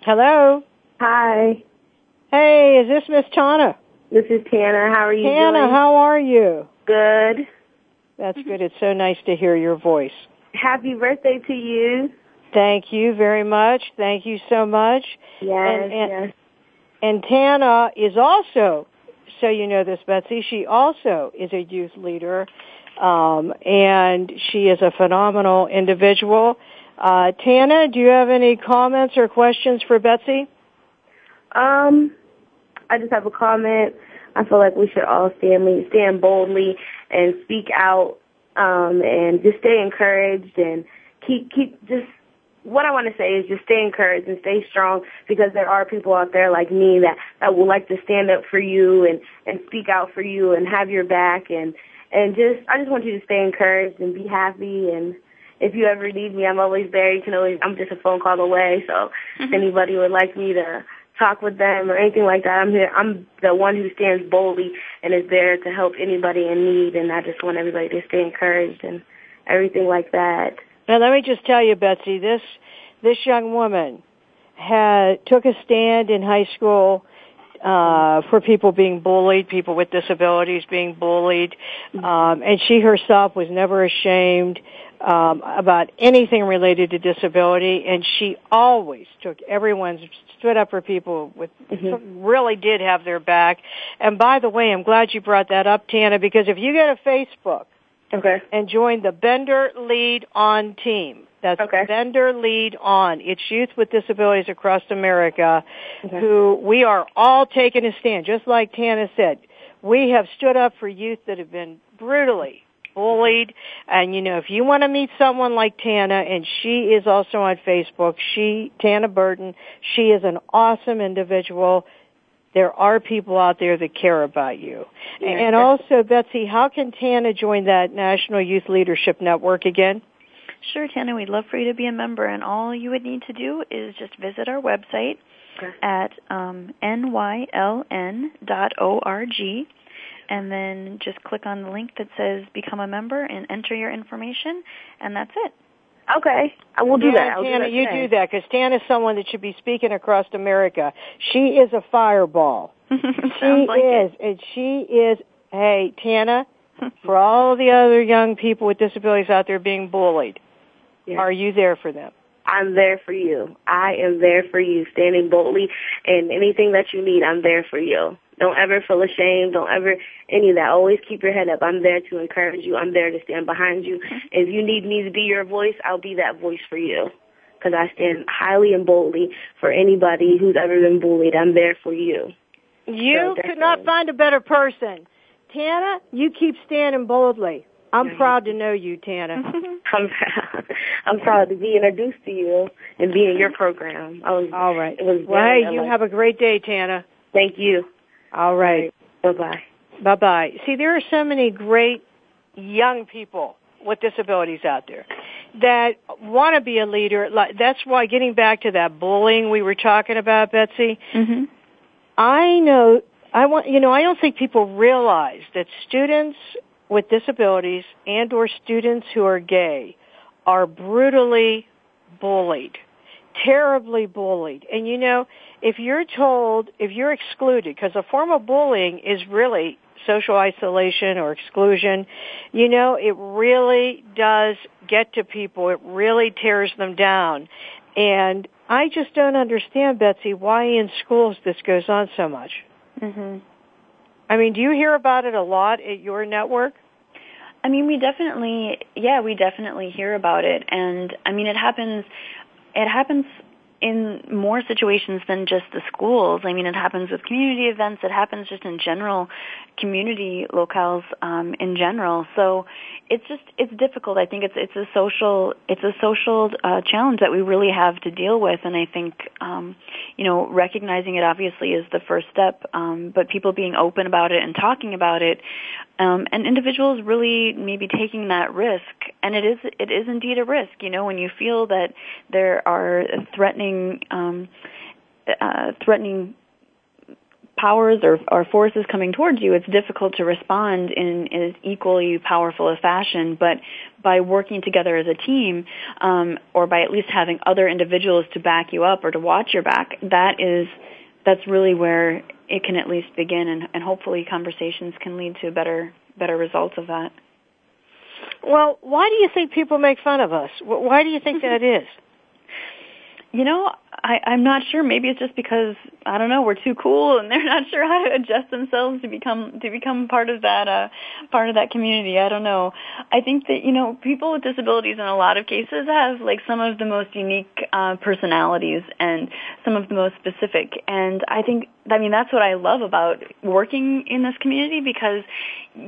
[0.03, 0.61] Hello.
[0.99, 1.63] Hi.
[2.33, 3.77] Hey, is this Miss Tana?
[4.11, 4.93] This is Tana.
[4.93, 5.71] How are you Tana, doing?
[5.71, 6.67] how are you?
[6.85, 7.47] Good.
[8.19, 8.61] That's good.
[8.61, 10.11] It's so nice to hear your voice.
[10.53, 12.11] Happy birthday to you.
[12.53, 13.85] Thank you very much.
[13.97, 15.05] Thank you so much.
[15.41, 16.33] Yes, and, and, yes.
[17.01, 18.89] And Tana is also,
[19.41, 22.49] so you know this, Betsy, she also is a youth leader,
[23.01, 26.57] um, and she is a phenomenal individual.
[26.99, 30.49] Uh, Tana, do you have any comments or questions for Betsy?
[31.53, 32.13] Um,
[32.91, 33.95] I just have a comment.
[34.37, 36.77] I feel like we should all stand stand boldly
[37.11, 38.19] and speak out,
[38.57, 40.85] um, and just stay encouraged and
[41.27, 42.07] keep keep just.
[42.65, 45.85] What I want to say is just stay encouraged and stay strong because there are
[45.85, 49.21] people out there like me that that would like to stand up for you and
[49.47, 51.75] and speak out for you and have your back and
[52.11, 55.15] and just I just want you to stay encouraged and be happy and
[55.61, 57.13] if you ever need me, I'm always there.
[57.13, 58.85] You can always I'm just a phone call away.
[58.87, 60.85] So if anybody would like me to
[61.19, 62.91] talk with them or anything like that, I'm here.
[62.95, 66.97] I'm the one who stands boldly and is there to help anybody in need.
[66.97, 69.03] And I just want everybody to stay encouraged and
[69.47, 70.57] everything like that.
[70.89, 72.43] Now let me just tell you, Betsy, this
[73.03, 74.03] this young woman
[74.57, 77.05] had took a stand in high school
[77.65, 81.57] uh, for people being bullied, people with disabilities being bullied,
[81.95, 84.61] um, and she herself was never ashamed
[85.05, 90.01] um, about anything related to disability, and she always took everyone's
[90.39, 92.23] stood up for people with Mm-hmm.
[92.25, 93.59] really did have their back.
[93.99, 96.95] And by the way, I'm glad you brought that up, Tana, because if you go
[96.95, 97.67] to Facebook
[98.13, 98.43] Okay.
[98.53, 101.85] and join the Bender Lead On team, that's Okay.
[101.87, 103.21] Bender Lead On.
[103.21, 105.65] It's youth with disabilities across America
[106.05, 106.21] Okay.
[106.21, 109.39] who we are all taking a stand, just like Tana said.
[109.83, 112.64] We have stood up for youth that have been brutally
[112.95, 113.55] bullied.
[113.89, 117.39] And you know, if you want to meet someone like Tana, and she is also
[117.39, 119.55] on Facebook, she, Tana Burton,
[119.95, 121.87] she is an awesome individual.
[122.55, 124.85] There are people out there that care about you.
[125.21, 125.31] Yeah.
[125.31, 130.03] And also, Betsy, how can Tana join that National Youth Leadership Network again?
[130.73, 133.23] Sure, Tana, we'd love for you to be a member, and all you would need
[133.27, 135.19] to do is just visit our website
[135.83, 137.85] at um, nyln.org,
[140.29, 143.93] and then just click on the link that says Become a Member and enter your
[143.93, 144.63] information,
[145.01, 145.53] and that's it.
[146.19, 146.55] Okay.
[146.77, 147.37] I will do yeah, that.
[147.37, 148.03] I'll do Tana, that you today.
[148.03, 150.93] do that because Tana is someone that should be speaking across America.
[151.33, 152.75] She is a fireball.
[152.91, 155.19] she like is, and she is.
[155.51, 156.47] Hey, Tana,
[157.05, 160.41] for all the other young people with disabilities out there being bullied,
[161.07, 161.19] Yeah.
[161.19, 162.13] are you there for them?
[162.47, 163.57] I'm there for you.
[163.67, 165.69] I am there for you, standing boldly,
[166.07, 168.19] and anything that you need, I'm there for you.
[168.39, 169.53] Don't ever feel ashamed.
[169.53, 169.95] Don't ever
[170.29, 170.71] any of that.
[170.71, 171.63] Always keep your head up.
[171.63, 172.77] I'm there to encourage you.
[172.77, 173.99] I'm there to stand behind you.
[173.99, 174.17] Mm-hmm.
[174.33, 177.11] If you need me to be your voice, I'll be that voice for you.
[177.57, 179.31] Because I stand highly and boldly
[179.61, 181.35] for anybody who's ever been bullied.
[181.35, 182.33] I'm there for you.
[182.87, 185.07] You So could not find a better person.
[185.53, 187.67] Tana, you keep standing boldly.
[187.95, 189.35] I'm proud to know you, Tana.
[189.93, 190.65] I'm proud.
[191.07, 194.21] I'm proud to be introduced to you and be in your program.
[194.21, 194.97] Was All right.
[194.99, 197.05] It was Well, hey, you like- have a great day, Tana.
[197.33, 197.85] Thank you.
[198.33, 198.93] All right.
[199.23, 199.63] Bye bye.
[200.03, 200.51] Bye bye.
[200.67, 202.05] See, there are so many great
[202.57, 205.07] young people with disabilities out there
[205.61, 207.29] that want to be a leader.
[207.59, 210.99] That's why getting back to that bullying we were talking about, Betsy.
[211.15, 211.45] Mm-hmm.
[212.19, 213.03] I know.
[213.33, 213.69] I want.
[213.69, 213.93] You know.
[213.93, 216.39] I don't think people realize that students
[216.95, 219.97] with disabilities and or students who are gay
[220.47, 221.67] are brutally
[222.21, 222.79] bullied
[223.43, 224.67] terribly bullied.
[224.73, 225.27] And you know,
[225.63, 231.19] if you're told, if you're excluded, because a form of bullying is really social isolation
[231.19, 232.07] or exclusion,
[232.53, 235.71] you know, it really does get to people.
[235.71, 237.49] It really tears them down.
[237.97, 242.51] And I just don't understand, Betsy, why in schools this goes on so much.
[243.01, 243.39] Mm-hmm.
[244.29, 246.75] I mean, do you hear about it a lot at your network?
[247.65, 252.05] I mean, we definitely, yeah, we definitely hear about it, and I mean, it happens.
[252.75, 253.25] It happens
[253.85, 256.41] in more situations than just the schools.
[256.45, 258.01] I mean, it happens with community events.
[258.03, 259.29] It happens just in general,
[259.77, 262.27] community locales um, in general.
[262.35, 262.65] So
[263.11, 264.17] it's just it's difficult.
[264.17, 268.01] I think it's it's a social it's a social uh, challenge that we really have
[268.01, 268.61] to deal with.
[268.65, 269.77] And I think um,
[270.17, 272.63] you know recognizing it obviously is the first step.
[272.73, 275.43] Um, but people being open about it and talking about it,
[275.99, 278.83] um, and individuals really maybe taking that risk.
[279.23, 280.73] And it is it is indeed a risk.
[280.81, 281.95] You know, when you feel that
[282.31, 283.05] there are
[283.35, 284.49] threatening um,
[285.41, 286.35] uh, threatening
[287.57, 292.69] powers or, or forces coming towards you, it's difficult to respond in, as equally powerful
[292.69, 293.37] a fashion.
[293.39, 293.59] But
[294.03, 295.65] by working together as a team,
[296.01, 299.55] um, or by at least having other individuals to back you up or to watch
[299.55, 300.67] your back, that is
[301.25, 305.51] that's really where it can at least begin, and, and hopefully conversations can lead to
[305.51, 307.11] better better results of that.
[308.43, 310.51] Well, why do you think people make fun of us?
[310.63, 311.87] Why do you think that is?
[313.33, 313.73] You know,
[314.05, 314.83] I, I'm not sure.
[314.83, 318.05] Maybe it's just because I don't know we're too cool, and they're not sure how
[318.05, 320.89] to adjust themselves to become to become part of that uh,
[321.33, 322.19] part of that community.
[322.19, 322.73] I don't know.
[323.11, 326.41] I think that you know people with disabilities in a lot of cases have like
[326.47, 329.31] some of the most unique uh, personalities and
[329.65, 330.85] some of the most specific.
[330.87, 335.23] And I think I mean that's what I love about working in this community because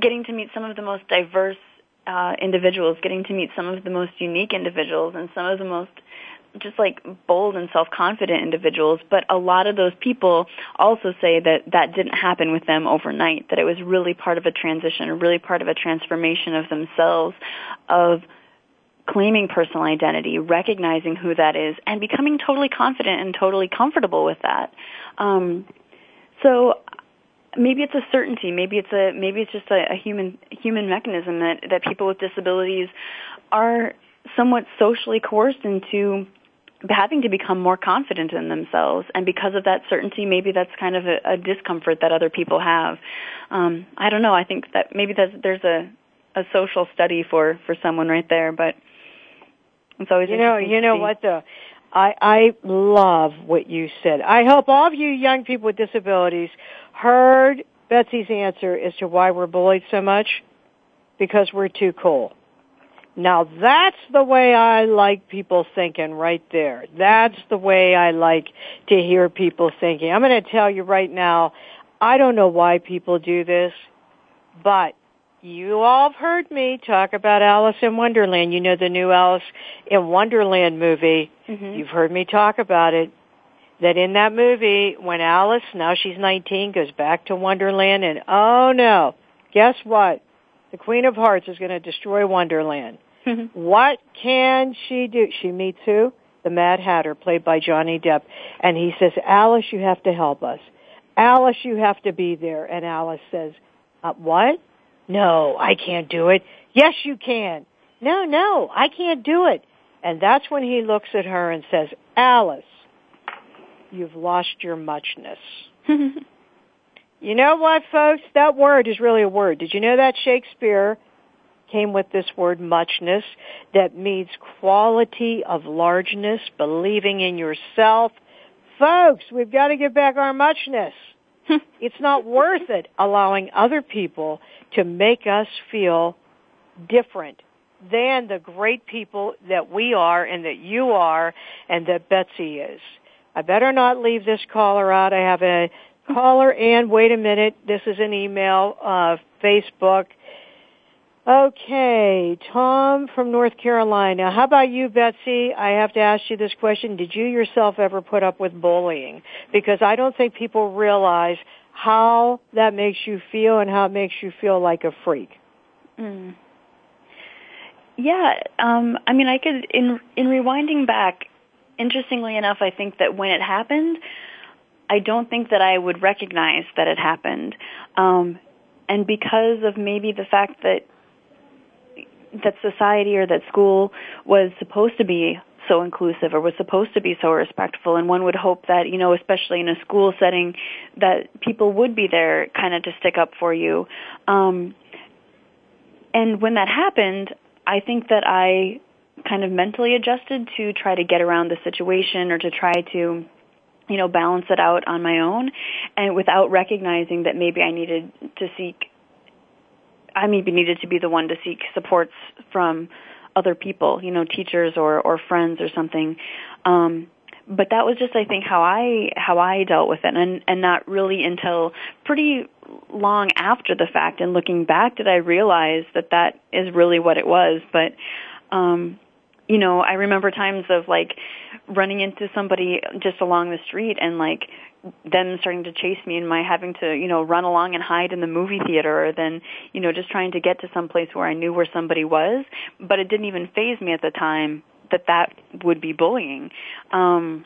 [0.01, 1.59] getting to meet some of the most diverse
[2.07, 5.64] uh, individuals, getting to meet some of the most unique individuals, and some of the
[5.67, 5.91] most
[6.61, 10.47] just like bold and self-confident individuals, but a lot of those people
[10.77, 14.47] also say that that didn't happen with them overnight, that it was really part of
[14.47, 17.37] a transition, really part of a transformation of themselves,
[17.89, 18.23] of
[19.09, 24.39] claiming personal identity, recognizing who that is, and becoming totally confident and totally comfortable with
[24.43, 24.73] that.
[25.19, 25.65] Um,
[26.43, 26.81] so
[27.57, 31.41] maybe it's a certainty, maybe it's a maybe it's just a, a human human mechanism
[31.41, 32.89] that that people with disabilities
[33.53, 33.95] are
[34.37, 36.27] somewhat socially coerced into
[36.89, 39.07] having to become more confident in themselves.
[39.14, 42.61] And because of that certainty maybe that's kind of a, a discomfort that other people
[42.61, 42.99] have.
[43.51, 44.35] Um i don't know.
[44.35, 45.91] I think that maybe that's, there's a
[46.35, 48.74] a social study for for someone right there but
[49.99, 51.43] it's always you know you know what though?
[51.93, 54.20] I i love what you said.
[54.20, 56.51] I hope all of you young people with disabilities
[56.93, 60.43] heard betsy's answer as to why we're bullied so much
[61.18, 62.35] because we're too cool
[63.17, 66.85] now that's the way I like people thinking right there.
[66.97, 68.49] That's the way I like
[68.89, 70.12] to hear people thinking.
[70.12, 71.55] I'm going to tell you right now,
[71.99, 73.73] I don't know why people do this,
[74.62, 74.95] but
[75.41, 78.53] you all have heard me talk about Alice in Wonderland.
[78.53, 79.45] You know the new Alice
[79.87, 81.31] in Wonderland movie.
[81.49, 81.79] Mm-hmm.
[81.79, 83.11] You've heard me talk about it.
[83.81, 88.73] That in that movie, when Alice, now she's 19, goes back to Wonderland and oh
[88.73, 89.14] no,
[89.53, 90.23] guess what?
[90.71, 92.99] The Queen of Hearts is going to destroy Wonderland.
[93.55, 95.29] What can she do?
[95.43, 96.12] She meets who?
[96.45, 98.22] The Mad Hatter, played by Johnny Depp.
[98.61, 100.61] And he says, Alice, you have to help us.
[101.16, 102.64] Alice, you have to be there.
[102.66, 103.53] And Alice says,
[104.05, 104.61] uh, what?
[105.09, 106.43] No, I can't do it.
[106.72, 107.66] Yes, you can.
[108.01, 109.64] No, no, I can't do it.
[110.03, 112.64] And that's when he looks at her and says, Alice,
[113.91, 115.39] you've lost your muchness.
[115.89, 118.22] you know what, folks?
[118.35, 119.59] That word is really a word.
[119.59, 120.99] Did you know that Shakespeare
[121.71, 123.25] came with this word muchness
[123.75, 124.29] that means
[124.61, 128.12] quality of largeness, believing in yourself.
[128.79, 130.95] Folks, we've got to get back our muchness.
[131.81, 134.41] it's not worth it allowing other people
[134.75, 136.17] to make us feel
[136.89, 137.41] different
[137.91, 141.35] than the great people that we are and that you are
[141.69, 142.81] and that Betsy is.
[143.35, 145.12] I better not leave this caller out.
[145.12, 145.71] I have a
[146.12, 147.55] caller and wait a minute.
[147.67, 150.07] This is an email, uh, Facebook.
[151.27, 154.31] Okay, Tom from North Carolina.
[154.31, 155.53] How about you, Betsy?
[155.53, 156.97] I have to ask you this question.
[156.97, 159.22] Did you yourself ever put up with bullying?
[159.53, 161.37] Because I don't think people realize
[161.72, 165.31] how that makes you feel and how it makes you feel like a freak.
[165.99, 166.37] Mm.
[167.97, 171.24] Yeah, um, I mean, I could in in rewinding back.
[171.77, 173.99] Interestingly enough, I think that when it happened,
[174.89, 177.57] I don't think that I would recognize that it happened,
[177.97, 178.39] um,
[178.89, 180.87] and because of maybe the fact that
[182.45, 183.93] that society or that school
[184.24, 187.97] was supposed to be so inclusive or was supposed to be so respectful.
[187.97, 190.55] And one would hope that you know especially in a school setting
[190.99, 193.87] that people would be there kind of to stick up for you.
[194.28, 194.74] Um
[196.16, 197.34] and when that happened
[197.66, 198.80] i think that i
[199.28, 203.24] kind of mentally adjusted to try to get around the situation or to try to
[203.89, 205.51] you know balance it out on my own
[205.97, 208.87] and without recognizing that maybe i needed to seek
[210.17, 212.12] I maybe needed to be the one to seek supports
[212.51, 212.89] from
[213.37, 216.17] other people, you know, teachers or or friends or something.
[216.64, 217.09] Um,
[217.47, 220.61] but that was just I think how I how I dealt with it, and and
[220.61, 221.73] not really until
[222.05, 222.49] pretty
[222.93, 227.19] long after the fact and looking back did I realize that that is really what
[227.19, 227.61] it was.
[227.73, 227.93] But
[228.51, 228.99] um,
[229.49, 231.12] you know, I remember times of like
[231.69, 234.49] running into somebody just along the street and like
[235.11, 238.12] them starting to chase me and my having to, you know, run along and hide
[238.12, 239.41] in the movie theater or then,
[239.72, 242.45] you know, just trying to get to some place where I knew where somebody was,
[242.80, 245.34] but it didn't even phase me at the time that that
[245.64, 246.51] would be bullying.
[246.93, 247.45] Um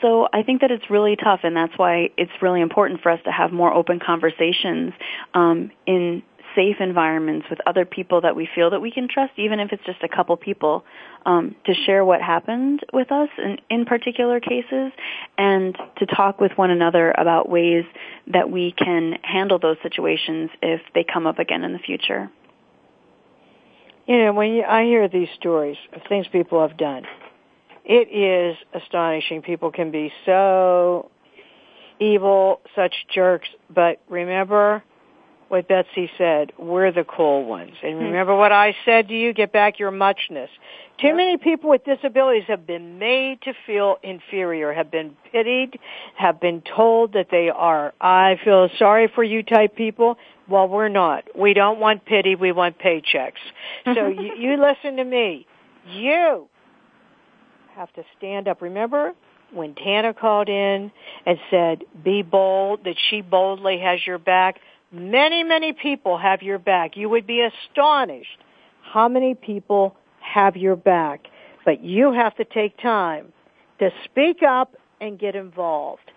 [0.00, 3.20] so I think that it's really tough and that's why it's really important for us
[3.24, 4.92] to have more open conversations
[5.34, 6.22] um in
[6.54, 9.84] safe environments with other people that we feel that we can trust, even if it's
[9.84, 10.84] just a couple people,
[11.26, 14.92] um, to share what happened with us in, in particular cases,
[15.38, 17.84] and to talk with one another about ways
[18.26, 22.30] that we can handle those situations if they come up again in the future.
[24.06, 27.04] You know, when you, I hear these stories of things people have done,
[27.84, 29.42] it is astonishing.
[29.42, 31.10] People can be so
[32.00, 34.82] evil, such jerks, but remember,
[35.52, 36.50] what Betsy said.
[36.58, 37.74] We're the cool ones.
[37.82, 38.04] And Hmm.
[38.06, 39.34] remember what I said to you?
[39.34, 40.50] Get back your muchness.
[40.96, 45.78] Too many people with disabilities have been made to feel inferior, have been pitied,
[46.14, 50.16] have been told that they are, I feel sorry for you type people.
[50.48, 51.24] Well, we're not.
[51.36, 52.34] We don't want pity.
[52.34, 53.42] We want paychecks.
[53.84, 55.46] So you, you listen to me.
[55.86, 56.48] You
[57.74, 58.62] have to stand up.
[58.62, 59.12] Remember
[59.52, 60.90] when Tana called in
[61.26, 64.60] and said, be bold, that she boldly has your back?
[64.92, 66.96] Many, many people have your back.
[66.96, 68.38] You would be astonished
[68.82, 71.26] how many people have your back.
[71.64, 73.32] But you have to take time
[73.78, 76.10] to speak up and get involved.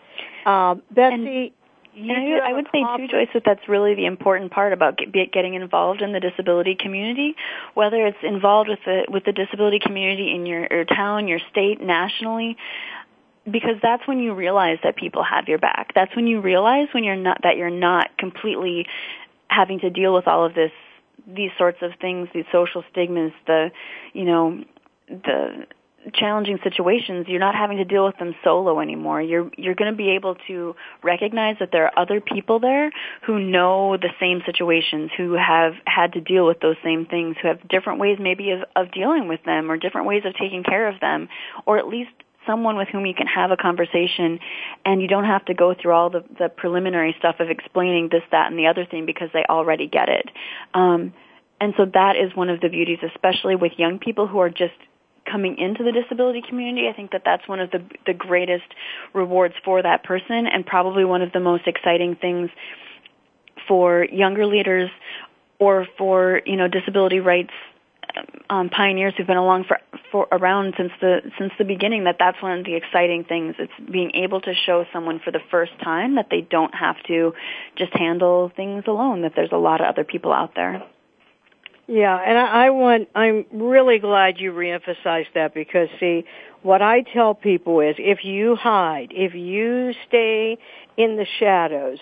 [0.46, 1.54] Um, Betsy,
[1.96, 5.32] and I, I would say too, Joyce, that that's really the important part about get,
[5.32, 7.36] getting involved in the disability community.
[7.74, 11.82] Whether it's involved with the with the disability community in your, your town, your state,
[11.82, 12.58] nationally,
[13.50, 15.94] because that's when you realize that people have your back.
[15.94, 18.88] That's when you realize when you're not that you're not completely
[19.48, 20.72] having to deal with all of this
[21.28, 23.72] these sorts of things, these social stigmas, the
[24.14, 24.64] you know,
[25.08, 25.66] the
[26.14, 29.22] challenging situations, you're not having to deal with them solo anymore.
[29.22, 32.92] You're you're going to be able to recognize that there are other people there
[33.26, 37.48] who know the same situations, who have had to deal with those same things, who
[37.48, 40.88] have different ways maybe of, of dealing with them or different ways of taking care
[40.88, 41.28] of them,
[41.66, 42.12] or at least
[42.46, 44.40] someone with whom you can have a conversation
[44.86, 48.24] and you don't have to go through all the, the preliminary stuff of explaining this,
[48.32, 50.30] that, and the other thing because they already get it.
[50.74, 51.14] Um,
[51.60, 54.74] and so that is one of the beauties, especially with young people who are just
[55.30, 56.88] coming into the disability community.
[56.88, 58.66] I think that that's one of the the greatest
[59.14, 62.50] rewards for that person, and probably one of the most exciting things
[63.68, 64.90] for younger leaders
[65.60, 67.54] or for you know disability rights
[68.50, 69.80] um, pioneers who've been along for,
[70.12, 72.06] for around since the since the beginning.
[72.06, 73.56] That that's one of the exciting things.
[73.60, 77.34] It's being able to show someone for the first time that they don't have to
[77.76, 79.22] just handle things alone.
[79.22, 80.84] That there's a lot of other people out there.
[81.88, 86.26] Yeah, and I, I want, I'm really glad you reemphasized that because see,
[86.64, 90.58] what I tell people is if you hide, if you stay
[90.98, 92.00] in the shadows,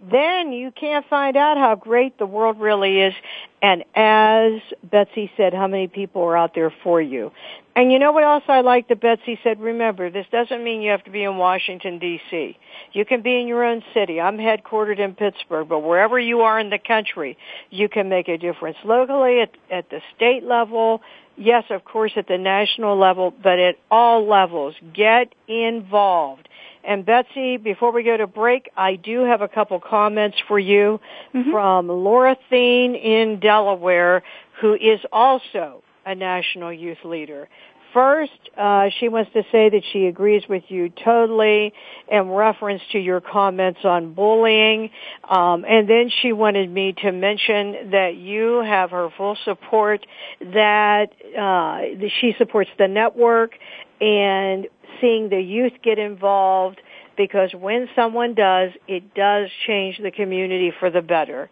[0.00, 3.14] then you can't find out how great the world really is.
[3.62, 7.32] And as Betsy said, how many people are out there for you.
[7.74, 9.60] And you know what else I like that Betsy said?
[9.60, 12.58] Remember, this doesn't mean you have to be in Washington, D.C.
[12.92, 14.20] You can be in your own city.
[14.20, 17.36] I'm headquartered in Pittsburgh, but wherever you are in the country,
[17.70, 18.78] you can make a difference.
[18.84, 21.02] Locally, at, at the state level,
[21.36, 26.48] yes, of course, at the national level, but at all levels, get involved.
[26.86, 31.00] And Betsy, before we go to break, I do have a couple comments for you
[31.34, 31.50] mm-hmm.
[31.50, 34.22] from Laura Thien in Delaware,
[34.60, 37.48] who is also a national youth leader.
[37.92, 41.72] First, uh, she wants to say that she agrees with you totally
[42.08, 44.90] in reference to your comments on bullying.
[45.28, 50.06] Um, and then she wanted me to mention that you have her full support,
[50.40, 51.06] that
[51.36, 53.52] uh, she supports the network,
[54.00, 54.66] and
[55.00, 56.80] seeing the youth get involved
[57.16, 61.50] because when someone does, it does change the community for the better.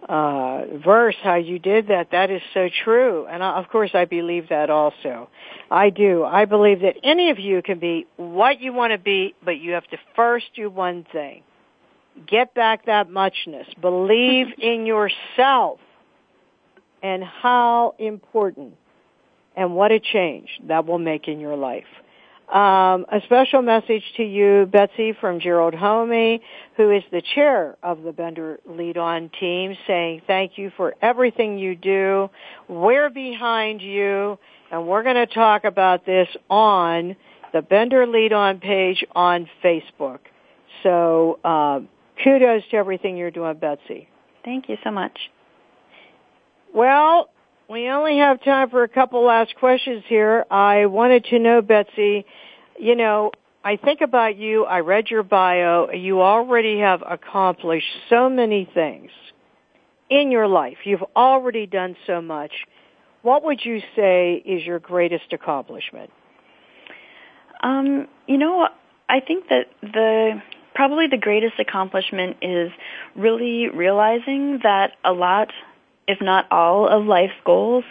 [0.08, 2.12] uh, verse, how you did that.
[2.12, 3.26] That is so true.
[3.28, 5.30] And I, of course I believe that also.
[5.70, 6.24] I do.
[6.24, 9.74] I believe that any of you can be what you want to be, but you
[9.74, 11.44] have to first do one thing.
[12.26, 13.68] Get back that muchness.
[13.82, 15.80] Believe in yourself
[17.04, 18.76] and how important
[19.56, 21.86] and what a change that will make in your life.
[22.48, 26.42] Um, a special message to you, Betsy, from Gerald Homey,
[26.78, 31.58] who is the chair of the Bender Lead On team, saying thank you for everything
[31.58, 32.30] you do.
[32.70, 34.40] We're behind you,
[34.72, 37.18] and we're going to talk about this on
[37.52, 40.20] the Bender Lead On page on Facebook.
[40.84, 41.82] So uh,
[42.24, 44.08] kudos to everything you're doing, Betsy.
[44.46, 45.20] Thank you so much.
[46.74, 47.30] Well,
[47.70, 50.46] we only have time for a couple last questions here.
[50.50, 52.26] I wanted to know, Betsy,
[52.80, 53.32] you know,
[53.64, 59.12] I think about you, I read your bio, you already have accomplished so many things
[60.10, 60.78] in your life.
[60.86, 62.52] You've already done so much.
[63.24, 66.12] What would you say is your greatest accomplishment?
[67.62, 68.70] Um, you know,
[69.10, 70.42] I think that the
[70.74, 72.72] probably the greatest accomplishment is
[73.16, 75.52] really realizing that a lot,
[76.08, 77.84] if not all, of life's goals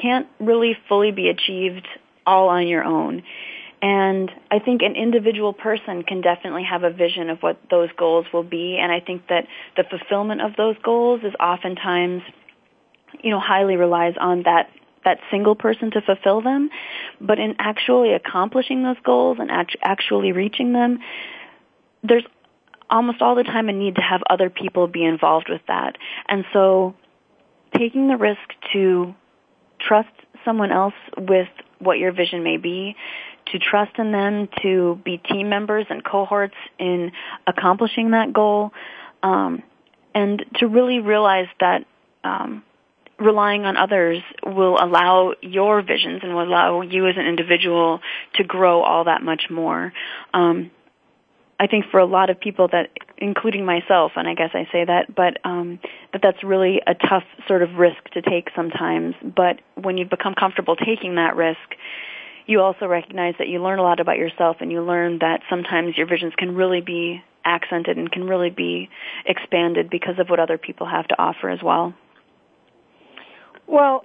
[0.00, 1.86] can't really fully be achieved
[2.26, 3.22] all on your own.
[3.80, 8.26] And I think an individual person can definitely have a vision of what those goals
[8.32, 8.78] will be.
[8.80, 9.46] And I think that
[9.76, 12.22] the fulfillment of those goals is oftentimes,
[13.22, 14.70] you know, highly relies on that
[15.04, 16.70] that single person to fulfill them.
[17.20, 19.50] But in actually accomplishing those goals and
[19.82, 21.00] actually reaching them,
[22.02, 22.24] there's
[22.88, 25.98] almost all the time a need to have other people be involved with that.
[26.26, 26.94] And so
[27.76, 28.40] taking the risk
[28.72, 29.14] to
[29.80, 30.08] trust
[30.44, 31.48] someone else with
[31.78, 32.96] what your vision may be,
[33.52, 37.12] to trust in them to be team members and cohorts in
[37.46, 38.72] accomplishing that goal,
[39.22, 39.62] um,
[40.14, 41.84] and to really realize that
[42.22, 42.62] um,
[43.18, 48.00] relying on others will allow your visions and will allow you as an individual
[48.34, 49.92] to grow all that much more.
[50.32, 50.70] Um,
[51.58, 54.84] I think for a lot of people that, including myself, and I guess I say
[54.84, 55.78] that, but um,
[56.12, 59.14] that that's really a tough sort of risk to take sometimes.
[59.22, 61.76] But when you've become comfortable taking that risk,
[62.46, 65.96] you also recognize that you learn a lot about yourself and you learn that sometimes
[65.96, 68.88] your visions can really be accented and can really be
[69.26, 71.94] expanded because of what other people have to offer as well.
[73.66, 74.04] Well,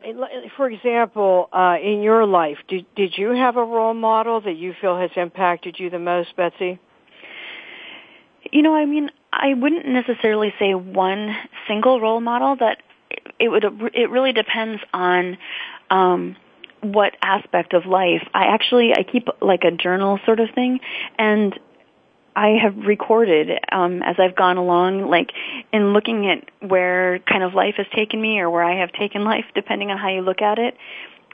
[0.55, 4.73] for example, uh, in your life, did did you have a role model that you
[4.79, 6.79] feel has impacted you the most, Betsy?
[8.51, 11.35] You know, I mean, I wouldn't necessarily say one
[11.67, 12.55] single role model.
[12.55, 12.81] That
[13.39, 13.63] it would
[13.93, 15.37] it really depends on
[15.89, 16.35] um,
[16.81, 18.27] what aspect of life.
[18.33, 20.79] I actually I keep like a journal sort of thing,
[21.17, 21.57] and
[22.35, 25.31] I have recorded um, as I've gone along, like
[25.73, 29.23] in looking at where kind of life has taken me or where I have taken
[29.23, 30.77] life, depending on how you look at it.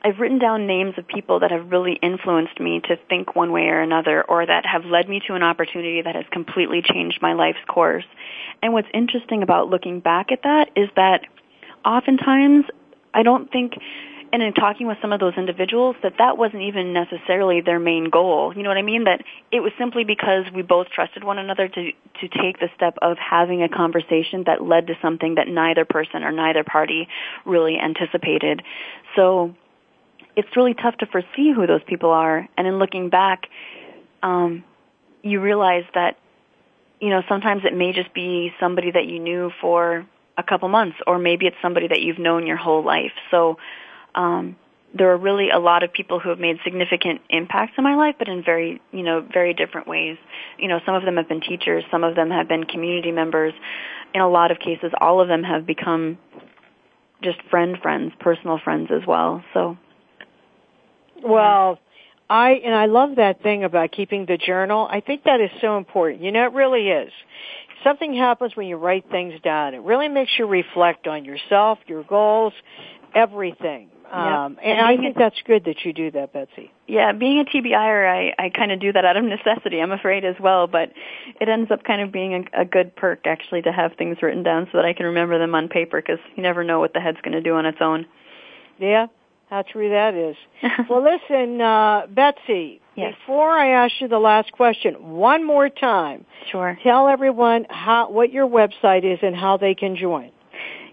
[0.05, 3.63] I've written down names of people that have really influenced me to think one way
[3.63, 7.33] or another or that have led me to an opportunity that has completely changed my
[7.33, 8.05] life's course.
[8.61, 11.21] And what's interesting about looking back at that is that
[11.83, 12.65] oftentimes
[13.15, 13.73] I don't think
[14.31, 18.09] and in talking with some of those individuals that that wasn't even necessarily their main
[18.11, 18.53] goal.
[18.55, 19.05] You know what I mean?
[19.05, 21.91] That it was simply because we both trusted one another to
[22.21, 26.23] to take the step of having a conversation that led to something that neither person
[26.23, 27.07] or neither party
[27.43, 28.61] really anticipated.
[29.15, 29.55] So
[30.35, 32.47] it's really tough to foresee who those people are.
[32.57, 33.47] And in looking back,
[34.21, 34.63] um,
[35.21, 36.17] you realize that
[36.99, 40.05] you know sometimes it may just be somebody that you knew for
[40.37, 43.13] a couple months, or maybe it's somebody that you've known your whole life.
[43.31, 43.57] So
[44.13, 44.55] um,
[44.93, 48.15] there are really a lot of people who have made significant impacts in my life,
[48.17, 50.17] but in very, you know, very different ways.
[50.57, 53.53] You know, some of them have been teachers, some of them have been community members.
[54.13, 56.17] In a lot of cases, all of them have become
[57.21, 59.43] just friend friends, personal friends as well.
[59.53, 59.77] So,
[61.25, 61.79] well,
[62.29, 64.87] I and I love that thing about keeping the journal.
[64.89, 66.23] I think that is so important.
[66.23, 67.11] You know, it really is.
[67.83, 69.75] Something happens when you write things down.
[69.75, 72.53] It really makes you reflect on yourself, your goals,
[73.13, 73.89] everything.
[74.11, 76.71] Um, and, and I think a, that's good that you do that, Betsy.
[76.87, 80.23] Yeah, being a TBIer, I, I kind of do that out of necessity, I'm afraid
[80.23, 80.91] as well, but
[81.41, 84.43] it ends up kind of being a, a good perk actually to have things written
[84.43, 86.99] down so that I can remember them on paper because you never know what the
[86.99, 88.05] head's going to do on its own.
[88.77, 89.07] Yeah,
[89.49, 90.35] how true that is.
[90.89, 93.13] well, listen, uh, Betsy, yes.
[93.19, 96.25] before I ask you the last question, one more time.
[96.51, 96.77] Sure.
[96.83, 100.31] Tell everyone how what your website is and how they can join.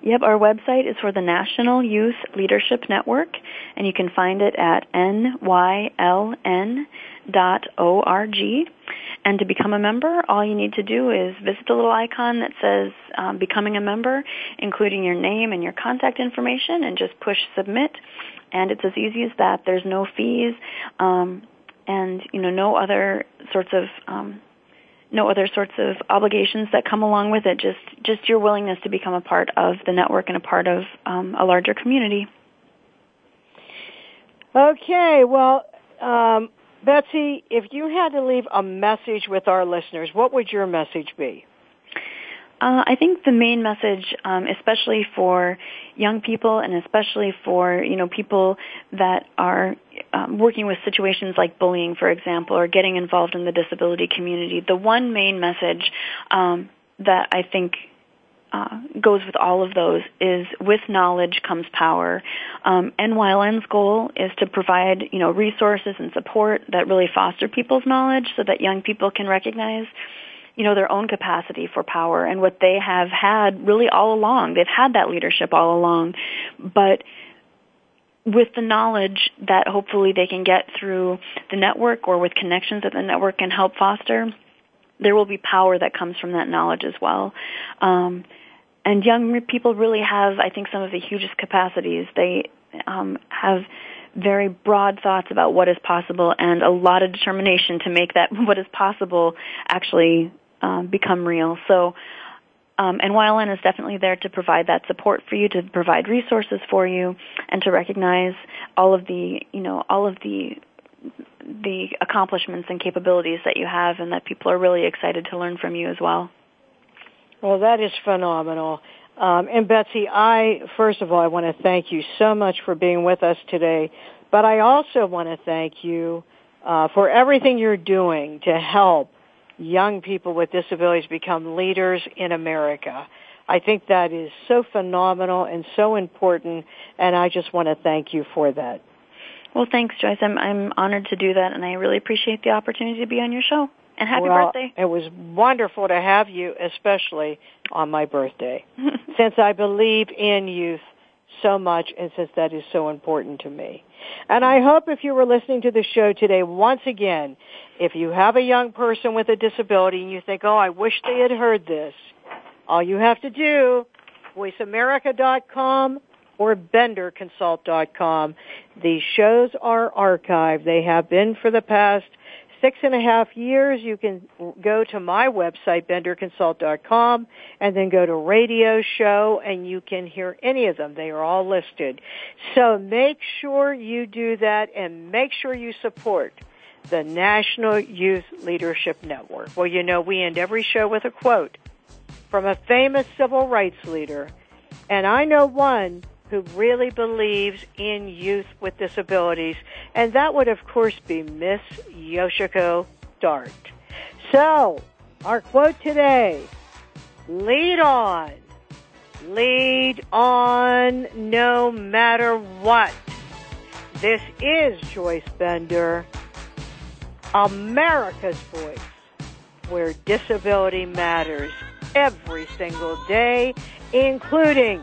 [0.03, 3.29] Yep, our website is for the National Youth Leadership Network,
[3.77, 6.85] and you can find it at nyln
[7.31, 8.37] dot org.
[9.25, 12.41] And to become a member, all you need to do is visit the little icon
[12.41, 14.25] that says um, becoming a member,
[14.59, 17.93] including your name and your contact information, and just push submit.
[18.53, 19.63] And it's as easy as that.
[19.65, 20.55] There's no fees,
[20.99, 21.43] um,
[21.87, 24.41] and you know no other sorts of um,
[25.11, 27.59] no other sorts of obligations that come along with it.
[27.59, 30.83] Just just your willingness to become a part of the network and a part of
[31.07, 32.27] um, a larger community.
[34.55, 35.65] Okay, well,
[36.01, 36.51] um,
[36.85, 41.15] Betsy, if you had to leave a message with our listeners, what would your message
[41.17, 41.47] be?
[42.63, 45.59] Uh, I think the main message, um, especially for
[45.97, 48.57] young people and especially for you know people
[48.93, 49.75] that are
[50.13, 54.65] um, working with situations like bullying, for example, or getting involved in the disability community,
[54.65, 55.91] the one main message
[56.31, 57.73] um, that I think
[58.53, 62.23] uh, goes with all of those is with knowledge comes power.
[62.65, 67.83] Um, NYLN's goal is to provide you know resources and support that really foster people's
[67.87, 69.87] knowledge so that young people can recognize
[70.55, 74.55] you know their own capacity for power and what they have had really all along.
[74.55, 76.15] They've had that leadership all along,
[76.59, 77.03] but
[78.25, 81.19] with the knowledge that hopefully they can get through
[81.51, 84.33] the network or with connections that the network can help foster,
[85.01, 87.33] there will be power that comes from that knowledge as well.
[87.81, 88.25] Um,
[88.85, 92.07] and young people really have, I think, some of the hugest capacities.
[92.15, 92.51] They
[92.87, 93.63] um, have
[94.15, 98.29] very broad thoughts about what is possible and a lot of determination to make that
[98.33, 99.35] what is possible
[99.69, 100.31] actually
[100.63, 101.59] um, become real.
[101.69, 101.95] So,
[102.79, 106.87] um, NYLN is definitely there to provide that support for you, to provide resources for
[106.87, 107.15] you,
[107.49, 108.35] and to recognize
[108.77, 110.57] all of the, you know, all of the
[111.45, 115.59] the accomplishments and capabilities that you have, and that people are really excited to learn
[115.59, 116.31] from you as well.
[117.43, 118.81] Well, that is phenomenal.
[119.19, 122.75] Um, and Betsy, I first of all, I want to thank you so much for
[122.75, 123.91] being with us today.
[124.31, 126.25] But I also want to thank you
[126.65, 129.11] uh, for everything you're doing to help
[129.65, 133.07] young people with disabilities become leaders in America.
[133.49, 136.65] I think that is so phenomenal and so important,
[136.99, 138.83] and I just want to thank you for that.
[139.55, 140.19] Well, thanks, Joyce.
[140.23, 143.33] I'm I'm honored to do that, and I really appreciate the opportunity to be on
[143.33, 143.69] your show.
[143.99, 144.73] And happy well, birthday.
[144.77, 145.05] It was
[145.35, 147.39] wonderful to have you, especially
[147.71, 148.65] on my birthday,
[149.19, 150.81] since I believe in youth
[151.43, 153.85] so much and since that is so important to me.
[154.29, 157.37] And I hope if you were listening to the show today, once again,
[157.81, 160.95] if you have a young person with a disability and you think, oh, I wish
[161.05, 161.95] they had heard this,
[162.69, 163.87] all you have to do,
[164.37, 166.01] voiceamerica.com
[166.39, 168.35] or benderconsult.com.
[168.83, 170.65] These shows are archived.
[170.65, 172.07] They have been for the past
[172.63, 174.27] six and a half years, you can
[174.63, 177.27] go to my website, benderconsult.com,
[177.61, 180.95] and then go to radio show, and you can hear any of them.
[180.95, 182.01] They are all listed.
[182.55, 186.33] So make sure you do that, and make sure you support
[186.89, 189.51] the National Youth Leadership Network.
[189.57, 191.59] Well, you know, we end every show with a quote
[192.31, 194.31] from a famous civil rights leader,
[194.89, 199.55] and I know one who really believes in youth with disabilities,
[199.95, 201.61] and that would, of course, be Miss
[201.91, 202.87] Yoshiko
[203.21, 203.53] Dart.
[204.33, 204.81] So,
[205.27, 206.43] our quote today,
[207.29, 208.33] lead on.
[209.29, 212.95] Lead on no matter what.
[214.01, 216.07] This is Joyce Bender,
[217.35, 218.79] America's Voice,
[219.69, 221.53] where disability matters
[221.95, 223.53] every single day,
[223.93, 224.83] including